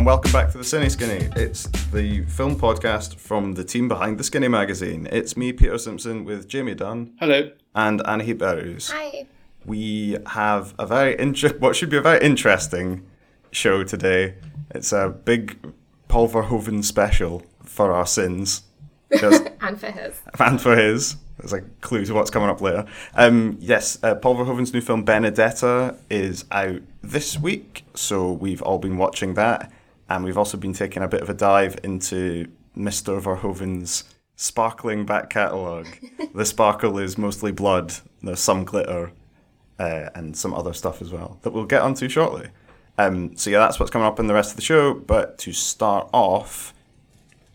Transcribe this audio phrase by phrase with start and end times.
[0.00, 1.28] and welcome back to the Cine Skinny.
[1.36, 5.06] It's the film podcast from the team behind the Skinny magazine.
[5.12, 7.50] It's me, Peter Simpson, with Jamie Dunn Hello.
[7.74, 8.90] and Anahit Behrooz.
[8.92, 9.26] Hi.
[9.66, 13.04] We have a very inter- what should be a very interesting
[13.52, 14.36] show today.
[14.70, 15.58] It's a big
[16.08, 18.62] Paul Verhoeven special for our sins.
[19.12, 20.18] And for his.
[20.38, 21.16] and for his.
[21.36, 22.86] There's a clue to what's coming up later.
[23.14, 28.78] Um, yes, uh, Paul Verhoeven's new film Benedetta is out this week, so we've all
[28.78, 29.70] been watching that,
[30.10, 33.20] and we've also been taking a bit of a dive into Mr.
[33.22, 35.86] Verhoeven's sparkling back catalogue.
[36.34, 37.94] the sparkle is mostly blood.
[38.22, 39.12] There's some glitter
[39.78, 42.48] uh, and some other stuff as well that we'll get onto shortly.
[42.98, 44.94] Um, so yeah, that's what's coming up in the rest of the show.
[44.94, 46.74] But to start off,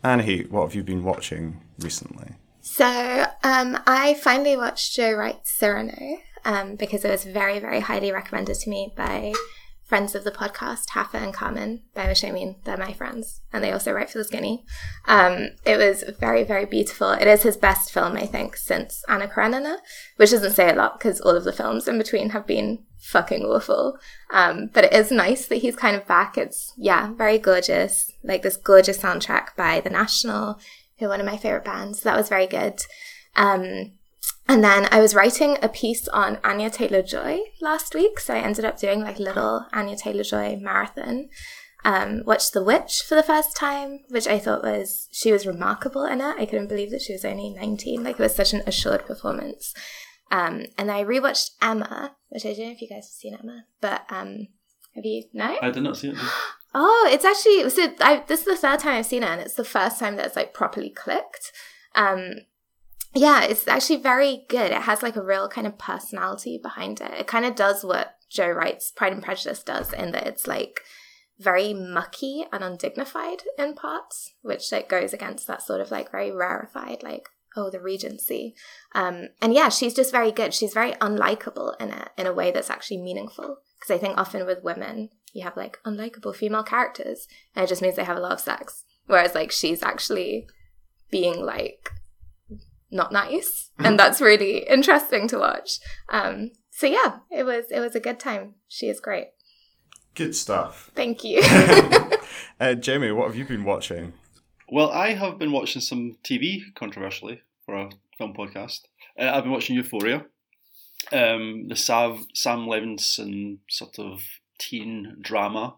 [0.01, 2.31] Annie, what have you been watching recently?
[2.61, 2.85] So
[3.43, 8.55] um, I finally watched Joe Wright's Cyrano um, because it was very, very highly recommended
[8.55, 9.33] to me by
[9.85, 13.63] friends of the podcast, Hafa and Carmen, by which I mean they're my friends and
[13.63, 14.65] they also write for The Skinny.
[15.07, 17.11] Um, it was very, very beautiful.
[17.11, 19.77] It is his best film, I think, since Anna Karenina,
[20.17, 23.43] which doesn't say a lot because all of the films in between have been fucking
[23.43, 23.97] awful.
[24.31, 26.35] Um, but it is nice that he's kind of back.
[26.35, 28.11] It's, yeah, very gorgeous.
[28.23, 30.59] Like this gorgeous soundtrack by The National,
[30.97, 32.01] who are one of my favorite bands.
[32.01, 32.81] So that was very good.
[33.35, 33.91] Um,
[34.47, 38.19] and then I was writing a piece on Anya Taylor Joy last week.
[38.19, 41.29] So I ended up doing like a little Anya Taylor Joy marathon.
[41.83, 46.03] Um, watched The Witch for the first time, which I thought was, she was remarkable
[46.05, 46.35] in it.
[46.39, 48.03] I couldn't believe that she was only 19.
[48.03, 49.73] Like it was such an assured performance.
[50.31, 53.65] Um, and I rewatched Emma, which I don't know if you guys have seen Emma,
[53.81, 54.47] but um,
[54.95, 55.25] have you?
[55.33, 55.57] No?
[55.61, 56.17] I did not see it.
[56.77, 57.93] Oh, it's actually so.
[58.01, 60.25] I, this is the third time I've seen it, and it's the first time that
[60.25, 61.53] it's like properly clicked.
[61.95, 62.33] Um,
[63.15, 64.71] yeah, it's actually very good.
[64.71, 67.11] It has like a real kind of personality behind it.
[67.11, 70.81] It kind of does what Joe Wright's Pride and Prejudice does, in that it's like
[71.39, 76.31] very mucky and undignified in parts, which like goes against that sort of like very
[76.31, 78.53] rarefied like oh the Regency.
[78.93, 80.53] Um, and yeah, she's just very good.
[80.53, 83.59] She's very unlikable in it in a way that's actually meaningful.
[83.79, 87.81] Because I think often with women, you have like unlikable female characters, and it just
[87.81, 88.83] means they have a lot of sex.
[89.07, 90.47] Whereas like she's actually
[91.11, 91.91] being like
[92.91, 95.79] not nice, and that's really interesting to watch.
[96.09, 98.55] Um, so yeah, it was it was a good time.
[98.67, 99.27] She is great.
[100.13, 100.91] Good stuff.
[100.95, 101.41] Thank you.
[102.59, 104.13] Uh, Jamie, what have you been watching?
[104.69, 108.81] Well, I have been watching some TV, controversially, for a film podcast.
[109.19, 110.25] Uh, I've been watching Euphoria,
[111.11, 114.21] um, the Sav, Sam Levinson sort of
[114.57, 115.75] teen drama,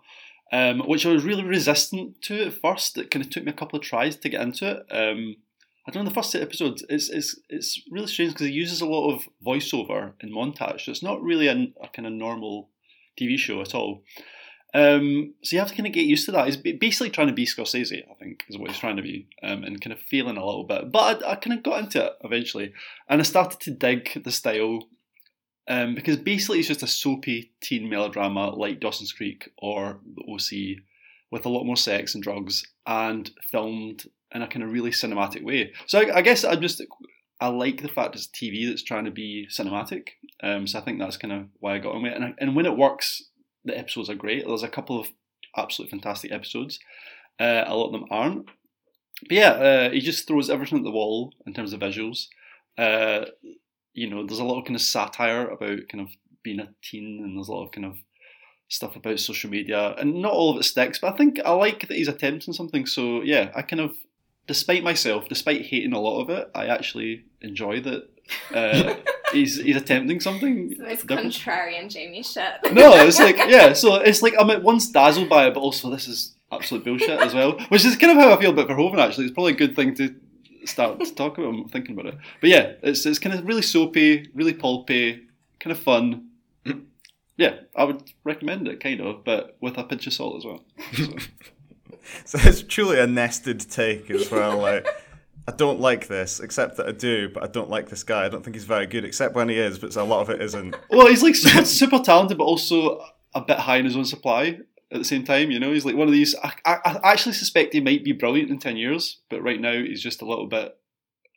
[0.52, 2.98] um, which I was really resistant to at first.
[2.98, 4.86] It kind of took me a couple of tries to get into it.
[4.92, 5.38] Um,
[5.88, 8.82] I don't know, the first eight episodes, it's, it's, it's really strange because it uses
[8.82, 10.82] a lot of voiceover and montage.
[10.82, 12.70] So it's not really a, a kind of normal
[13.20, 14.04] TV show at all.
[14.74, 16.46] Um, so you have to kind of get used to that.
[16.46, 19.64] He's basically trying to be Scorsese, I think, is what he's trying to be, um,
[19.64, 20.92] and kind of failing a little bit.
[20.92, 22.74] But I, I kind of got into it eventually,
[23.08, 24.82] and I started to dig the style
[25.70, 30.84] um, because basically it's just a soapy teen melodrama like Dawson's Creek or The OC,
[31.32, 35.44] with a lot more sex and drugs, and filmed in a kind of really cinematic
[35.44, 35.74] way.
[35.86, 36.82] So I, I guess I just
[37.40, 40.10] I like the fact it's TV that's trying to be cinematic.
[40.44, 42.16] Um, so I think that's kind of why I got on with it.
[42.16, 43.24] And, I, and when it works,
[43.64, 44.46] the episodes are great.
[44.46, 45.08] There's a couple of
[45.56, 46.80] absolutely fantastic episodes.
[47.40, 48.46] Uh, a lot of them aren't.
[49.22, 52.28] But yeah, uh, he just throws everything at the wall in terms of visuals.
[52.78, 53.26] Uh,
[53.94, 56.10] you know, there's a lot of kind of satire about kind of
[56.44, 57.98] being a teen, and there's a lot of kind of
[58.70, 61.00] stuff about social media, and not all of it sticks.
[61.00, 62.86] But I think I like that he's attempting something.
[62.86, 63.96] So yeah, I kind of,
[64.48, 68.10] despite myself, despite hating a lot of it, I actually enjoy that
[68.54, 68.96] uh,
[69.34, 70.76] he's he's attempting something.
[70.80, 71.34] It's different.
[71.34, 72.74] contrarian Jamie shit.
[72.74, 73.74] No, it's like yeah.
[73.74, 77.20] So it's like I'm at once dazzled by it, but also this is absolute bullshit
[77.22, 77.60] as well.
[77.70, 79.00] Which is kind of how I feel about Verhoeven.
[79.00, 80.16] Actually, it's probably a good thing to
[80.66, 81.54] start to talk about.
[81.54, 85.28] I'm thinking about it, but yeah, it's it's kind of really soapy, really pulpy,
[85.60, 86.30] kind of fun.
[87.40, 90.66] Yeah, I would recommend it, kind of, but with a pinch of salt as well.
[90.96, 91.04] So,
[92.26, 94.58] So it's truly a nested take as well.
[94.68, 94.88] Like,
[95.48, 98.26] I don't like this, except that I do, but I don't like this guy.
[98.26, 100.42] I don't think he's very good, except when he is, but a lot of it
[100.42, 100.76] isn't.
[100.90, 103.02] well, he's like super, super talented, but also
[103.34, 104.60] a bit high in his own supply
[104.92, 105.52] at the same time.
[105.52, 106.36] You know, he's like one of these.
[106.44, 109.74] I, I, I actually suspect he might be brilliant in ten years, but right now
[109.74, 110.78] he's just a little bit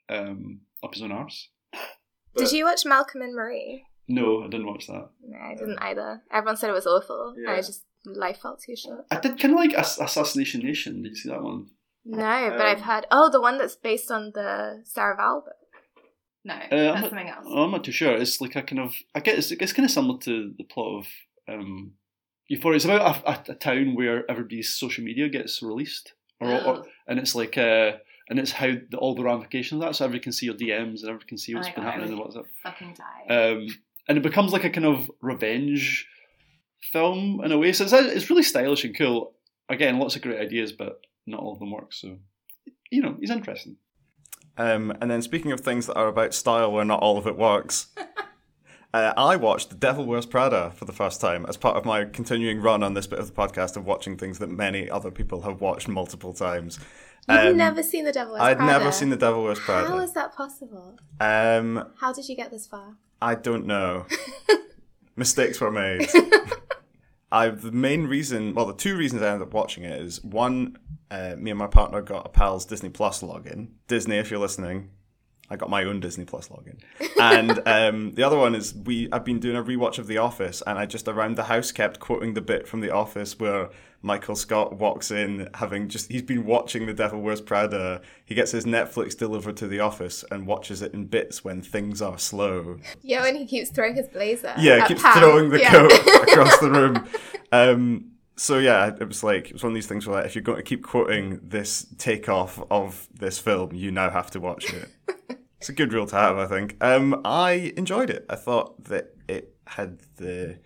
[0.08, 1.48] um, up his own arse.
[2.36, 3.84] Did you watch Malcolm and Marie?
[4.08, 5.08] No, I didn't watch that.
[5.24, 6.22] No, I didn't either.
[6.32, 7.34] Everyone said it was awful.
[7.38, 7.52] Yeah.
[7.52, 9.04] I just life felt too short.
[9.10, 11.02] I did kind of like Ass- Assassination Nation.
[11.02, 11.66] Did you see that one?
[12.04, 12.16] No,
[12.50, 13.06] but Um, I've heard.
[13.10, 15.54] Oh, the one that's based on the Sarah Val book.
[16.44, 17.46] No, Uh, I'm that's not- something else.
[17.48, 18.14] Oh, I'm not too sure.
[18.14, 21.00] It's like a kind of I guess it's, it's kind of similar to the plot
[21.00, 21.06] of
[21.54, 21.92] um,
[22.48, 22.76] Euphoria.
[22.76, 26.84] It's about a, a, a town where everybody's social media gets released, or, or Oh.
[27.06, 27.92] and it's like uh,
[28.30, 29.96] and it's how the, all the ramifications of that.
[29.96, 31.90] So everybody can see your DMs and everybody can see Oh what's my been God,
[31.90, 32.46] happening and what's up.
[32.62, 33.34] Fucking die.
[33.34, 33.66] Um,
[34.08, 36.08] and it becomes like a kind of revenge
[36.82, 37.72] film in a way.
[37.72, 39.34] So it's, it's really stylish and cool.
[39.68, 41.92] Again, lots of great ideas, but not all of them work.
[41.92, 42.18] So
[42.90, 43.76] you know, he's interesting.
[44.58, 47.36] Um, and then speaking of things that are about style where not all of it
[47.38, 47.86] works,
[48.94, 52.04] uh, I watched The Devil Wears Prada for the first time as part of my
[52.04, 55.42] continuing run on this bit of the podcast of watching things that many other people
[55.42, 56.78] have watched multiple times.
[57.28, 58.62] You've Um, never seen The Devil Wears Prada*?
[58.62, 59.88] I'd never seen The Devil Wears Prada.
[59.88, 60.98] How is that possible?
[61.20, 62.96] Um, How did you get this far?
[63.22, 64.06] I don't know.
[65.16, 66.08] Mistakes were made.
[67.32, 70.76] I the main reason, well, the two reasons I ended up watching it is one,
[71.10, 73.68] uh, me and my partner got a pal's Disney Plus login.
[73.86, 74.90] Disney, if you're listening,
[75.50, 76.78] I got my own Disney Plus login.
[77.20, 79.08] And um, the other one is we.
[79.12, 81.98] I've been doing a rewatch of The Office, and I just around the house kept
[81.98, 83.70] quoting the bit from The Office where
[84.02, 88.00] Michael Scott walks in, having just he's been watching The Devil Wears Prada.
[88.24, 92.00] He gets his Netflix delivered to the office and watches it in bits when things
[92.00, 92.78] are slow.
[93.02, 94.54] Yeah, when he keeps throwing his blazer.
[94.56, 95.18] Yeah, keeps Pam.
[95.18, 95.70] throwing the Yeah.
[95.70, 95.92] coat
[96.28, 97.08] across the room.
[97.52, 100.34] Um, so yeah, it was like it was one of these things where like, if
[100.34, 104.72] you're going to keep quoting this takeoff of this film, you now have to watch
[104.72, 104.88] it.
[105.60, 106.76] it's a good rule to have, I think.
[106.80, 108.26] Um, I enjoyed it.
[108.28, 110.58] I thought that it had the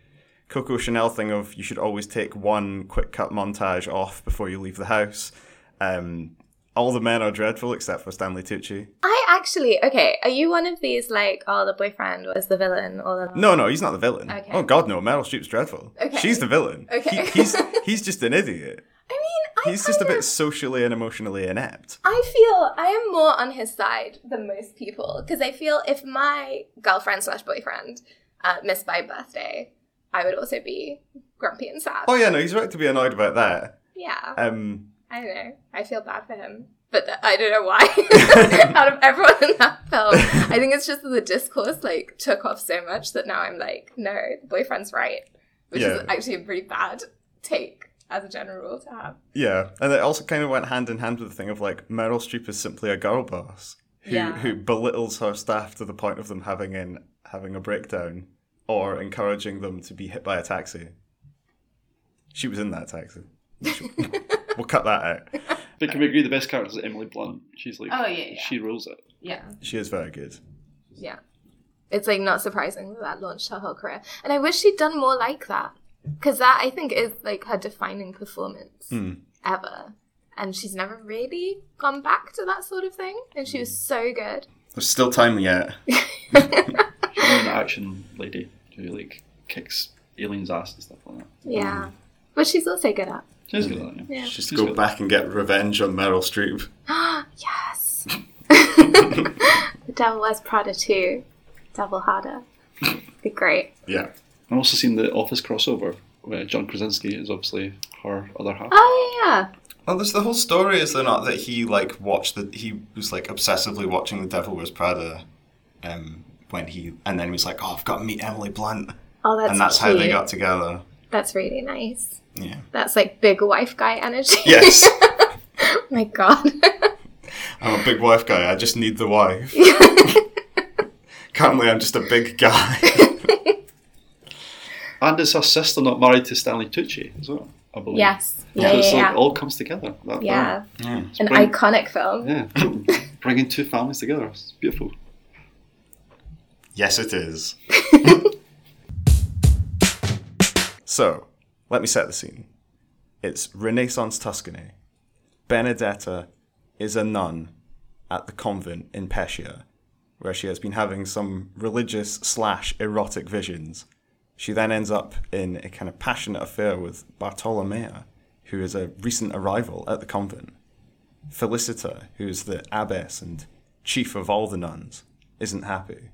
[0.48, 4.60] Coco Chanel thing of you should always take one quick cut montage off before you
[4.60, 5.32] leave the house.
[5.80, 6.36] Um,
[6.76, 8.88] all the men are dreadful except for Stanley Tucci.
[9.02, 13.00] I actually, okay, are you one of these like, oh, the boyfriend was the villain
[13.00, 13.40] or the.
[13.40, 14.30] No, no, he's not the villain.
[14.30, 14.50] Okay.
[14.52, 15.00] Oh God, no!
[15.00, 15.92] Meryl Streep's dreadful.
[16.00, 16.16] Okay.
[16.18, 16.88] She's the villain.
[16.92, 17.26] Okay.
[17.26, 18.84] He- he's he's just an idiot.
[19.56, 21.98] I mean, I He's just a bit socially and emotionally inept.
[22.04, 26.04] I feel I am more on his side than most people because I feel if
[26.04, 28.02] my girlfriend slash boyfriend
[28.42, 29.72] uh, missed my birthday,
[30.12, 31.02] I would also be
[31.38, 32.04] grumpy and sad.
[32.08, 33.80] Oh yeah, no, he's right to be annoyed about that.
[33.96, 35.56] Yeah, Um, I don't know.
[35.72, 38.72] I feel bad for him, but th- I don't know why.
[38.74, 42.44] Out of everyone in that film, I think it's just that the discourse like took
[42.44, 45.22] off so much that now I'm like, no, the boyfriend's right,
[45.68, 47.02] which is actually a pretty bad
[47.42, 49.16] take as a general rule to have.
[49.34, 51.88] yeah, and it also kind of went hand in hand with the thing of like
[51.88, 54.32] Meryl Streep is simply a girl boss who Yeah.
[54.38, 58.26] who belittles her staff to the point of them having in having a breakdown
[58.68, 60.88] or encouraging them to be hit by a taxi.
[62.32, 63.22] She was in that taxi.
[64.56, 65.28] we'll cut that out.
[65.78, 67.42] But can we agree the best character is Emily Blunt?
[67.56, 68.40] She's like, Oh, yeah, yeah.
[68.40, 68.98] she rules it.
[69.20, 69.42] yeah.
[69.60, 70.36] She is very good.
[70.94, 71.16] Yeah.
[71.90, 74.02] It's like not surprising that that launched her whole career.
[74.24, 75.72] And I wish she'd done more like that.
[76.18, 79.12] Because that, I think, is like her defining performance Hmm.
[79.44, 79.92] ever.
[80.36, 83.18] And she's never really gone back to that sort of thing.
[83.36, 84.46] And she was so good.
[84.74, 85.74] There's still time yet.
[85.88, 86.02] She's
[86.34, 91.26] an action lady who like kicks aliens' ass and stuff like that.
[91.44, 91.90] Yeah.
[92.34, 93.22] But she's also good at.
[93.46, 94.08] She's good at that.
[94.08, 94.16] Yeah.
[94.20, 94.24] Yeah.
[94.24, 94.76] Just She's go good.
[94.76, 96.66] back and get revenge on Meryl Streep.
[96.88, 98.06] Ah, yes.
[98.48, 101.22] the Devil Wears Prada too.
[101.74, 102.40] Devil Harder.
[103.22, 103.72] Be great.
[103.86, 104.08] Yeah.
[104.50, 108.68] I've also seen the Office crossover where John Krasinski is obviously her other half.
[108.72, 109.48] Oh, yeah.
[109.86, 113.12] Well, there's the whole story, is there not, that he like watched the he was
[113.12, 115.24] like obsessively watching The Devil Wears Prada,
[115.82, 118.90] um, when he and then he was like, oh, I've got to meet Emily Blunt,
[119.26, 119.90] Oh, that's and that's cute.
[119.92, 120.80] how they got together.
[121.10, 122.20] That's really nice.
[122.34, 122.56] Yeah.
[122.72, 124.36] That's like big wife guy energy.
[124.46, 124.88] Yes,
[125.90, 126.50] my god.
[127.60, 128.50] I'm a big wife guy.
[128.50, 129.54] I just need the wife.
[131.34, 132.78] Currently, I'm just a big guy.
[135.02, 137.48] And is her sister not married to Stanley Tucci as well?
[137.76, 137.98] I believe.
[137.98, 138.34] yes.
[138.38, 139.14] So Yeah, it's yeah, like yeah.
[139.16, 139.94] all comes together.
[140.04, 140.64] That Yeah.
[140.78, 141.02] yeah.
[141.18, 142.28] An bring- iconic film.
[142.28, 142.46] Yeah.
[143.20, 144.26] Bringing two families together.
[144.26, 144.92] It's beautiful.
[146.74, 147.56] Yes, it is.
[150.84, 151.26] so,
[151.70, 152.46] let me set the scene.
[153.22, 154.70] It's Renaissance Tuscany.
[155.48, 156.28] Benedetta
[156.78, 157.50] is a nun
[158.10, 159.62] at the convent in Pescia,
[160.18, 163.86] where she has been having some religious slash erotic visions.
[164.36, 168.04] She then ends up in a kind of passionate affair with Bartolomea,
[168.44, 170.52] who is a recent arrival at the convent.
[171.30, 173.46] Felicita, who is the abbess and
[173.84, 175.04] chief of all the nuns,
[175.40, 176.10] isn't happy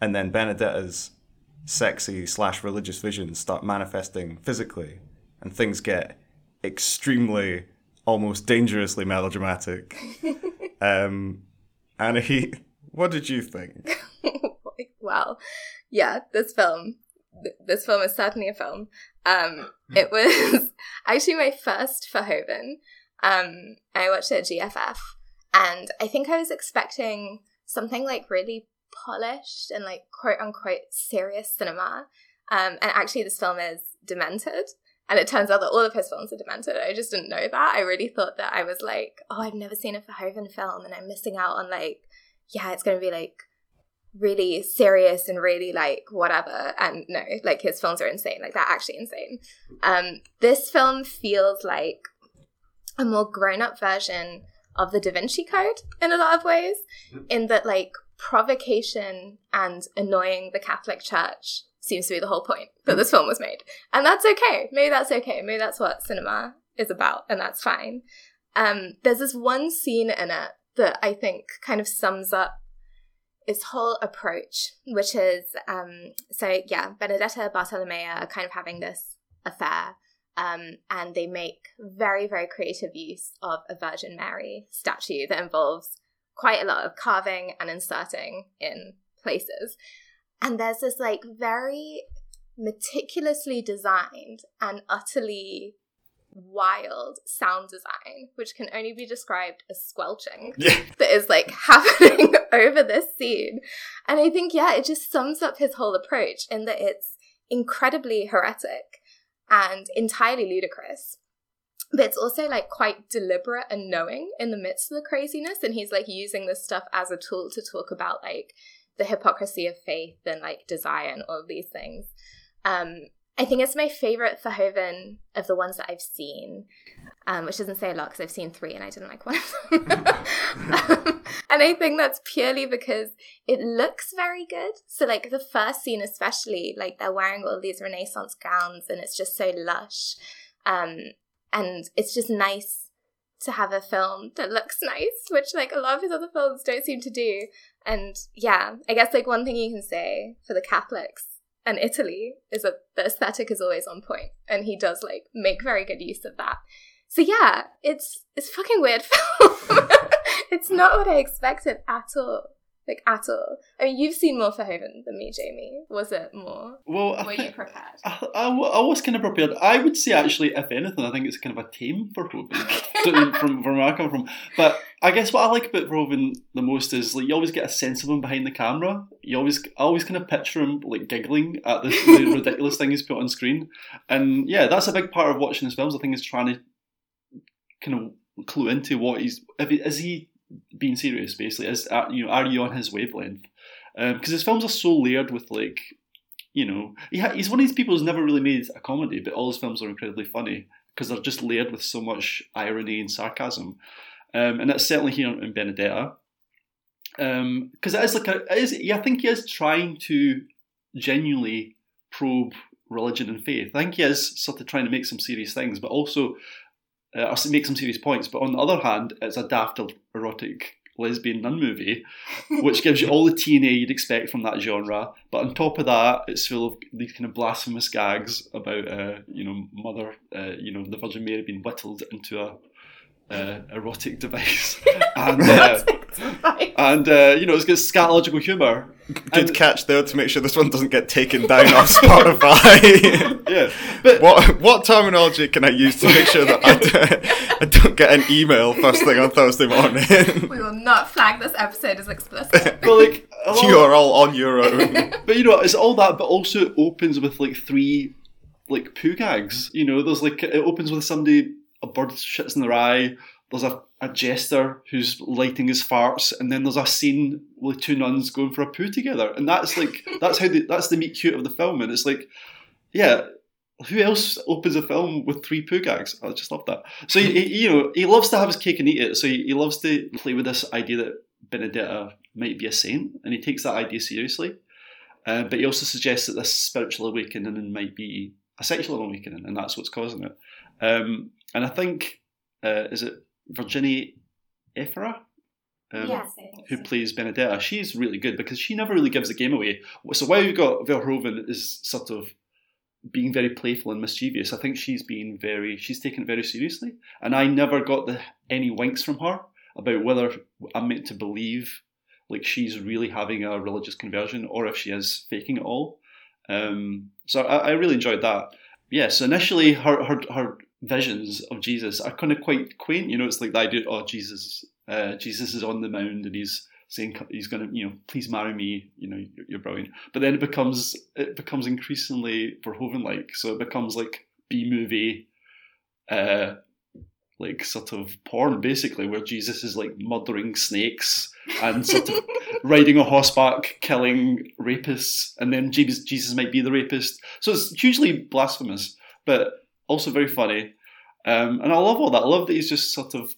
[0.00, 1.10] and then Benedetta's
[1.66, 4.98] sexy slash religious visions start manifesting physically,
[5.40, 6.18] and things get
[6.64, 7.66] extremely,
[8.06, 9.96] almost dangerously melodramatic.
[10.80, 11.42] um,
[11.98, 12.22] Anna,
[12.90, 13.90] what did you think?
[15.00, 15.38] well,
[15.90, 16.96] yeah, this film,
[17.42, 18.88] th- this film is certainly a film.
[19.26, 20.70] Um, it was
[21.06, 22.74] actually my first Verhoeven.
[23.22, 24.98] Um, I watched it at GFF,
[25.52, 31.54] and I think I was expecting something like really polished and like quote unquote serious
[31.54, 32.06] cinema.
[32.50, 34.66] Um, and actually, this film is demented.
[35.08, 36.76] And it turns out that all of his films are demented.
[36.76, 37.72] I just didn't know that.
[37.74, 40.94] I really thought that I was like, oh, I've never seen a Verhoeven film and
[40.94, 42.02] I'm missing out on like,
[42.54, 43.42] yeah, it's going to be like
[44.18, 46.74] really serious and really like whatever.
[46.78, 48.40] And no, like his films are insane.
[48.42, 49.38] Like they're actually insane.
[49.82, 52.08] Um, this film feels like
[52.98, 54.42] a more grown up version
[54.76, 56.76] of the Da Vinci Code in a lot of ways,
[57.28, 62.68] in that like provocation and annoying the Catholic Church seems to be the whole point
[62.84, 63.58] that this film was made.
[63.92, 64.68] And that's okay.
[64.70, 65.40] Maybe that's okay.
[65.42, 68.02] Maybe that's what cinema is about, and that's fine.
[68.54, 72.59] Um, there's this one scene in it that I think kind of sums up
[73.46, 79.16] its whole approach, which is um, so yeah, Benedetta Bartolomea are kind of having this
[79.44, 79.96] affair.
[80.36, 85.98] Um, and they make very, very creative use of a Virgin Mary statue that involves
[86.34, 89.76] quite a lot of carving and inserting in places.
[90.40, 92.04] And there's this like very
[92.56, 95.74] meticulously designed and utterly
[96.32, 100.78] wild sound design, which can only be described as squelching, Yeah.
[100.98, 103.60] that is like happening over this scene.
[104.06, 107.16] And I think, yeah, it just sums up his whole approach in that it's
[107.48, 109.00] incredibly heretic
[109.48, 111.18] and entirely ludicrous.
[111.92, 115.62] But it's also like quite deliberate and knowing in the midst of the craziness.
[115.62, 118.54] And he's like using this stuff as a tool to talk about like
[118.96, 122.06] the hypocrisy of faith and like desire and all of these things.
[122.64, 123.06] Um,
[123.40, 126.66] I think it's my favorite Verhoeven of the ones that I've seen,
[127.26, 129.36] um, which doesn't say a lot because I've seen three and I didn't like one
[129.36, 129.86] of them.
[129.88, 133.12] um, and I think that's purely because
[133.46, 134.72] it looks very good.
[134.86, 139.16] So, like the first scene, especially, like they're wearing all these Renaissance gowns and it's
[139.16, 140.16] just so lush.
[140.66, 140.98] Um,
[141.50, 142.90] and it's just nice
[143.40, 146.62] to have a film that looks nice, which like a lot of his other films
[146.62, 147.46] don't seem to do.
[147.86, 151.29] And yeah, I guess like one thing you can say for the Catholics
[151.70, 155.62] and Italy is that the aesthetic is always on point, and he does like make
[155.62, 156.56] very good use of that.
[157.08, 159.02] So yeah, it's it's fucking weird
[159.38, 159.88] film.
[160.50, 162.42] it's not what I expected at all.
[162.88, 163.58] Like at all.
[163.78, 165.84] I mean, you've seen more Verhoeven than me, Jamie.
[165.88, 166.78] Was it more?
[166.86, 168.00] Well, I Were thi- you prepared?
[168.04, 169.52] I was kind of prepared.
[169.60, 173.36] I would say, actually, if anything, I think it's kind of a tame for Verhoeven
[173.38, 174.28] from, from where I come from.
[174.56, 177.64] But I guess what I like about Verhoeven the most is like you always get
[177.66, 179.06] a sense of him behind the camera.
[179.22, 182.90] You always, I always kind of picture him like giggling at the, the ridiculous thing
[182.90, 183.68] he's put on screen.
[184.08, 185.94] And yeah, that's a big part of watching his films.
[185.94, 186.60] I think is trying to
[187.84, 189.42] kind of clue into what he's.
[189.58, 190.29] If he, is he
[190.76, 191.34] being serious?
[191.34, 193.46] Basically, is uh, you know, are you on his wavelength?
[193.96, 195.80] Because his films are so layered with like
[196.52, 199.20] you know, he ha- he's one of these people who's never really made a comedy,
[199.20, 203.00] but all his films are incredibly funny because they're just layered with so much irony
[203.00, 203.76] and sarcasm.
[204.34, 206.12] Um, and that's certainly here in Benedetta.
[207.16, 210.42] Because is like a, is, yeah, I think he is trying to
[210.96, 211.76] genuinely
[212.10, 212.54] probe
[212.88, 213.70] religion and faith.
[213.74, 216.36] I think he is sort of trying to make some serious things, but also
[217.16, 218.28] uh, or make some serious points.
[218.28, 219.80] But on the other hand, it's a daft
[220.14, 222.04] erotic lesbian nun movie,
[222.50, 225.12] which gives you all the TNA you'd expect from that genre.
[225.30, 229.18] But on top of that, it's full of these kind of blasphemous gags about, uh,
[229.26, 232.56] you know, mother, uh, you know, the Virgin Mary being whittled into a
[233.30, 234.80] uh, erotic device,
[235.16, 235.82] and uh,
[236.76, 238.86] and uh, you know, it's got scatological humour.
[239.32, 243.36] Good And- catch there to make sure this one doesn't get taken down off Spotify.
[243.50, 243.72] Yeah,
[244.04, 247.96] but what what terminology can I use to make sure that I don't, I don't
[247.96, 250.04] get an email first thing on Thursday morning?
[250.48, 252.80] We will not flag this episode as explicit.
[252.80, 255.12] but like a you are all on your own.
[255.26, 258.14] But you know, it's all that, but also it opens with like three
[258.68, 259.68] like poo gags.
[259.74, 263.16] You know, there's like it opens with somebody a bird shits in their eye.
[263.50, 267.96] There's a, a jester who's lighting his farts, and then there's a scene with two
[267.96, 271.14] nuns going for a poo together, and that's like that's how the, that's the meet
[271.18, 272.28] cute of the film, and it's like,
[272.92, 273.22] yeah.
[273.88, 276.20] Who else opens a film with three poo gags?
[276.22, 276.82] I just love that.
[277.08, 279.16] So he, he- you know he loves to have his cake and eat it.
[279.16, 281.14] So he, he loves to play with this idea that
[281.48, 284.54] Benedetta might be a saint, and he takes that idea seriously.
[285.26, 289.56] Uh, but he also suggests that this spiritual awakening might be a sexual awakening, and
[289.56, 290.36] that's what's causing it.
[290.82, 292.20] Um, and I think,
[292.62, 293.14] uh, is it
[293.48, 294.06] Virginia
[294.76, 295.16] Efira?
[295.92, 296.30] Um, yes,
[296.68, 296.82] Who so.
[296.82, 297.60] plays Benedetta?
[297.60, 299.80] She's really good because she never really gives the game away.
[300.12, 302.28] So while you've got Verhoeven is sort of
[303.10, 306.94] being very playful and mischievous, I think she's being very she's taken it very seriously.
[307.20, 309.40] And I never got the any winks from her
[309.76, 310.32] about whether
[310.74, 311.82] I'm meant to believe
[312.28, 315.98] like she's really having a religious conversion or if she is faking it all.
[316.48, 318.50] Um, so I, I really enjoyed that.
[318.90, 323.10] Yes, initially her, her her visions of Jesus are kind of quite quaint.
[323.10, 326.34] You know, it's like the idea, oh Jesus, uh, Jesus is on the mound and
[326.34, 328.90] he's saying he's going to, you know, please marry me.
[328.98, 329.90] You know, you're, you're brilliant.
[330.12, 333.34] But then it becomes it becomes increasingly Verhoeven like.
[333.34, 335.28] So it becomes like B movie,
[336.10, 336.54] uh,
[337.38, 341.32] like sort of porn, basically, where Jesus is like murdering snakes
[341.62, 342.24] and sort of
[342.64, 347.20] riding a horseback, killing rapists, and then Jesus, Jesus might be the rapist.
[347.40, 348.96] So it's hugely blasphemous,
[349.26, 349.52] but
[349.90, 350.74] also very funny.
[351.26, 352.22] Um, and I love all that.
[352.22, 353.34] I love that he's just sort of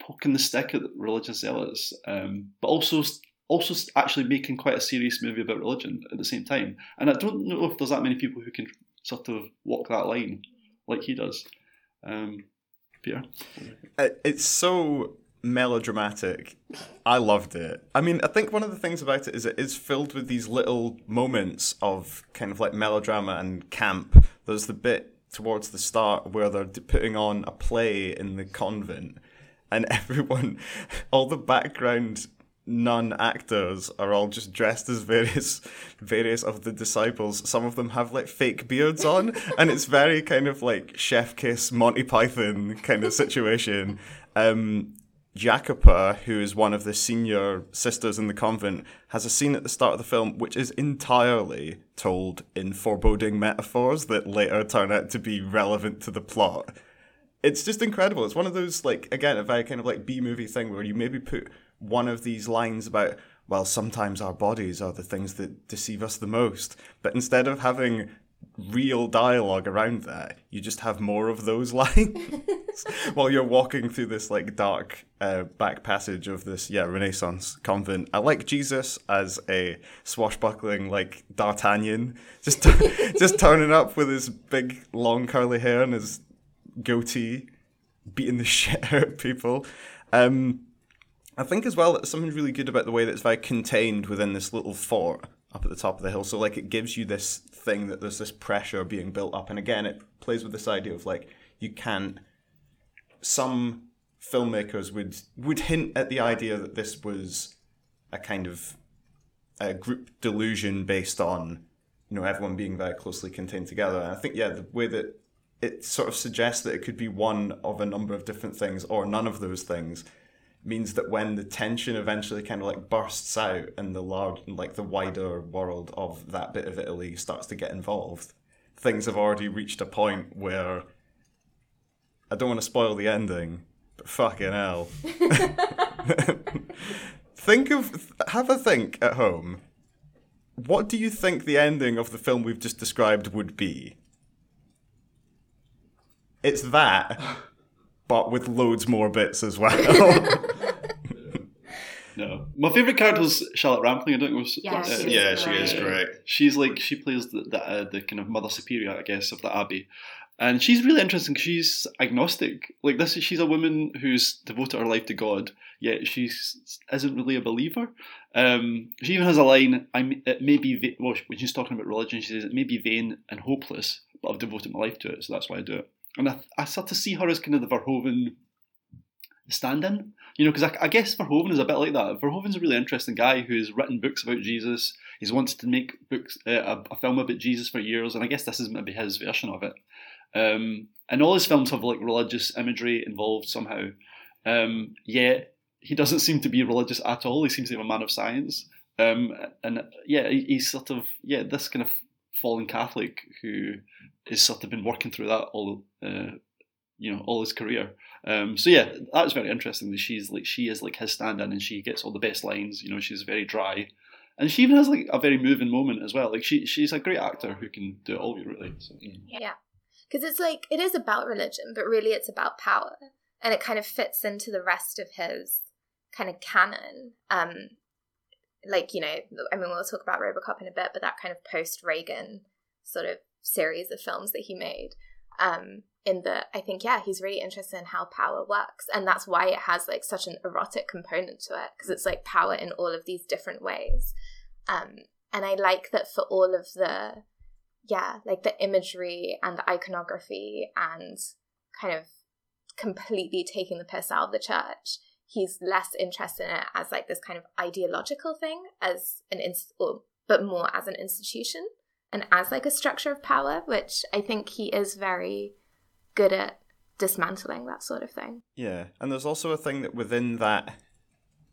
[0.00, 3.02] poking the stick at religious zealots, um, but also
[3.48, 6.76] also actually making quite a serious movie about religion at the same time.
[6.98, 8.66] And I don't know if there's that many people who can
[9.02, 10.42] sort of walk that line
[10.88, 11.44] like he does.
[12.04, 12.44] Um,
[13.02, 13.22] Peter,
[14.24, 16.56] it's so melodramatic.
[17.04, 17.84] I loved it.
[17.94, 20.26] I mean, I think one of the things about it is it is filled with
[20.28, 24.24] these little moments of kind of like melodrama and camp.
[24.44, 29.18] There's the bit towards the start where they're putting on a play in the convent
[29.70, 30.58] and everyone
[31.10, 32.26] all the background
[32.66, 35.60] nun actors are all just dressed as various
[36.00, 37.48] various of the disciples.
[37.48, 41.36] Some of them have like fake beards on, and it's very kind of like chef
[41.36, 43.98] kiss Monty Python kind of situation.
[44.34, 44.94] Um,
[45.36, 49.62] Jacopa, who is one of the senior sisters in the convent, has a scene at
[49.62, 54.90] the start of the film which is entirely told in foreboding metaphors that later turn
[54.90, 56.74] out to be relevant to the plot.
[57.42, 58.24] It's just incredible.
[58.24, 60.82] It's one of those like again a very kind of like B movie thing where
[60.82, 63.16] you maybe put one of these lines about,
[63.46, 66.76] well, sometimes our bodies are the things that deceive us the most.
[67.02, 68.08] But instead of having
[68.58, 72.18] real dialogue around that, you just have more of those lines
[73.14, 78.08] while you're walking through this like dark uh, back passage of this yeah Renaissance convent.
[78.12, 82.62] I like Jesus as a swashbuckling like D'Artagnan, just
[83.18, 86.20] just turning up with his big long curly hair and his
[86.82, 87.48] goatee,
[88.14, 89.66] beating the shit out of people.
[90.12, 90.60] Um,
[91.38, 94.06] I think as well that something really good about the way that it's very contained
[94.06, 96.24] within this little fort up at the top of the hill.
[96.24, 99.58] So like it gives you this thing that there's this pressure being built up, and
[99.58, 102.18] again it plays with this idea of like you can't.
[103.20, 103.88] Some
[104.20, 107.56] filmmakers would would hint at the idea that this was
[108.12, 108.76] a kind of
[109.60, 111.64] a group delusion based on
[112.10, 114.00] you know everyone being very closely contained together.
[114.00, 115.20] And I think yeah, the way that
[115.62, 118.84] it sort of suggests that it could be one of a number of different things
[118.84, 120.04] or none of those things
[120.66, 124.74] means that when the tension eventually kind of like bursts out and the large like
[124.74, 128.32] the wider world of that bit of Italy starts to get involved,
[128.76, 130.82] things have already reached a point where
[132.30, 133.62] I don't want to spoil the ending,
[133.96, 134.84] but fucking hell.
[137.36, 139.60] think of have a think at home.
[140.54, 143.96] What do you think the ending of the film we've just described would be?
[146.42, 147.20] It's that
[148.08, 149.72] but with loads more bits as well.
[152.16, 154.14] no, my favorite character is Charlotte Rampling.
[154.14, 154.44] I don't know.
[154.56, 156.08] Yeah, uh, she's yeah, she is great.
[156.24, 159.42] She's like she plays the the, uh, the kind of mother superior, I guess, of
[159.42, 159.88] the abbey.
[160.38, 161.34] And she's really interesting.
[161.34, 162.74] She's agnostic.
[162.82, 166.30] Like this, she's a woman who's devoted her life to God, yet she
[166.92, 167.88] isn't really a believer.
[168.34, 169.86] Um, she even has a line.
[169.94, 172.78] I it may be well, when she's talking about religion, she says it may be
[172.78, 175.74] vain and hopeless, but I've devoted my life to it, so that's why I do
[175.74, 178.34] it and I, I start to see her as kind of the Verhoeven
[179.48, 180.12] stand-in.
[180.36, 182.20] You know, because I, I, guess Verhoeven is a bit like that.
[182.20, 184.92] Verhoeven's a really interesting guy who's written books about Jesus.
[185.18, 188.26] He's wanted to make books, uh, a, a, film about Jesus for years, and I
[188.26, 189.72] guess this is maybe his version of it.
[190.34, 193.88] Um, and all his films have like religious imagery involved somehow.
[194.44, 197.44] Um, yet he doesn't seem to be religious at all.
[197.44, 198.66] He seems to be a man of science.
[198.98, 201.92] Um, and yeah, he's sort of yeah this kind of
[202.40, 203.74] fallen Catholic who
[204.28, 206.32] has sort of been working through that all uh,
[206.98, 207.90] you know all his career.
[208.26, 209.90] Um, so yeah, that was very interesting.
[209.90, 212.82] That she's like she is like his stand-in, and she gets all the best lines.
[212.82, 213.88] You know, she's very dry,
[214.38, 216.30] and she even has like a very moving moment as well.
[216.32, 218.74] Like she she's a great actor who can do it all really.
[218.78, 219.52] So, yeah,
[220.10, 222.96] because it's like it is about religion, but really it's about power,
[223.42, 225.60] and it kind of fits into the rest of his
[226.16, 227.12] kind of canon.
[227.30, 227.70] Um,
[228.68, 229.16] like you know,
[229.52, 232.42] I mean, we'll talk about RoboCop in a bit, but that kind of post Reagan
[232.82, 234.90] sort of series of films that he made.
[235.38, 239.26] Um, in the, I think, yeah, he's really interested in how power works, and that's
[239.26, 242.70] why it has like such an erotic component to it because it's like power in
[242.72, 244.14] all of these different ways.
[244.68, 244.96] Um,
[245.32, 247.22] and I like that for all of the,
[247.88, 251.18] yeah, like the imagery and the iconography and
[251.80, 252.04] kind of
[252.76, 257.08] completely taking the piss out of the church he's less interested in it as like
[257.08, 261.66] this kind of ideological thing as an inst- or but more as an institution
[262.12, 265.54] and as like a structure of power, which I think he is very
[266.14, 266.58] good at
[266.98, 268.42] dismantling that sort of thing.
[268.54, 270.76] Yeah, and there's also a thing that within that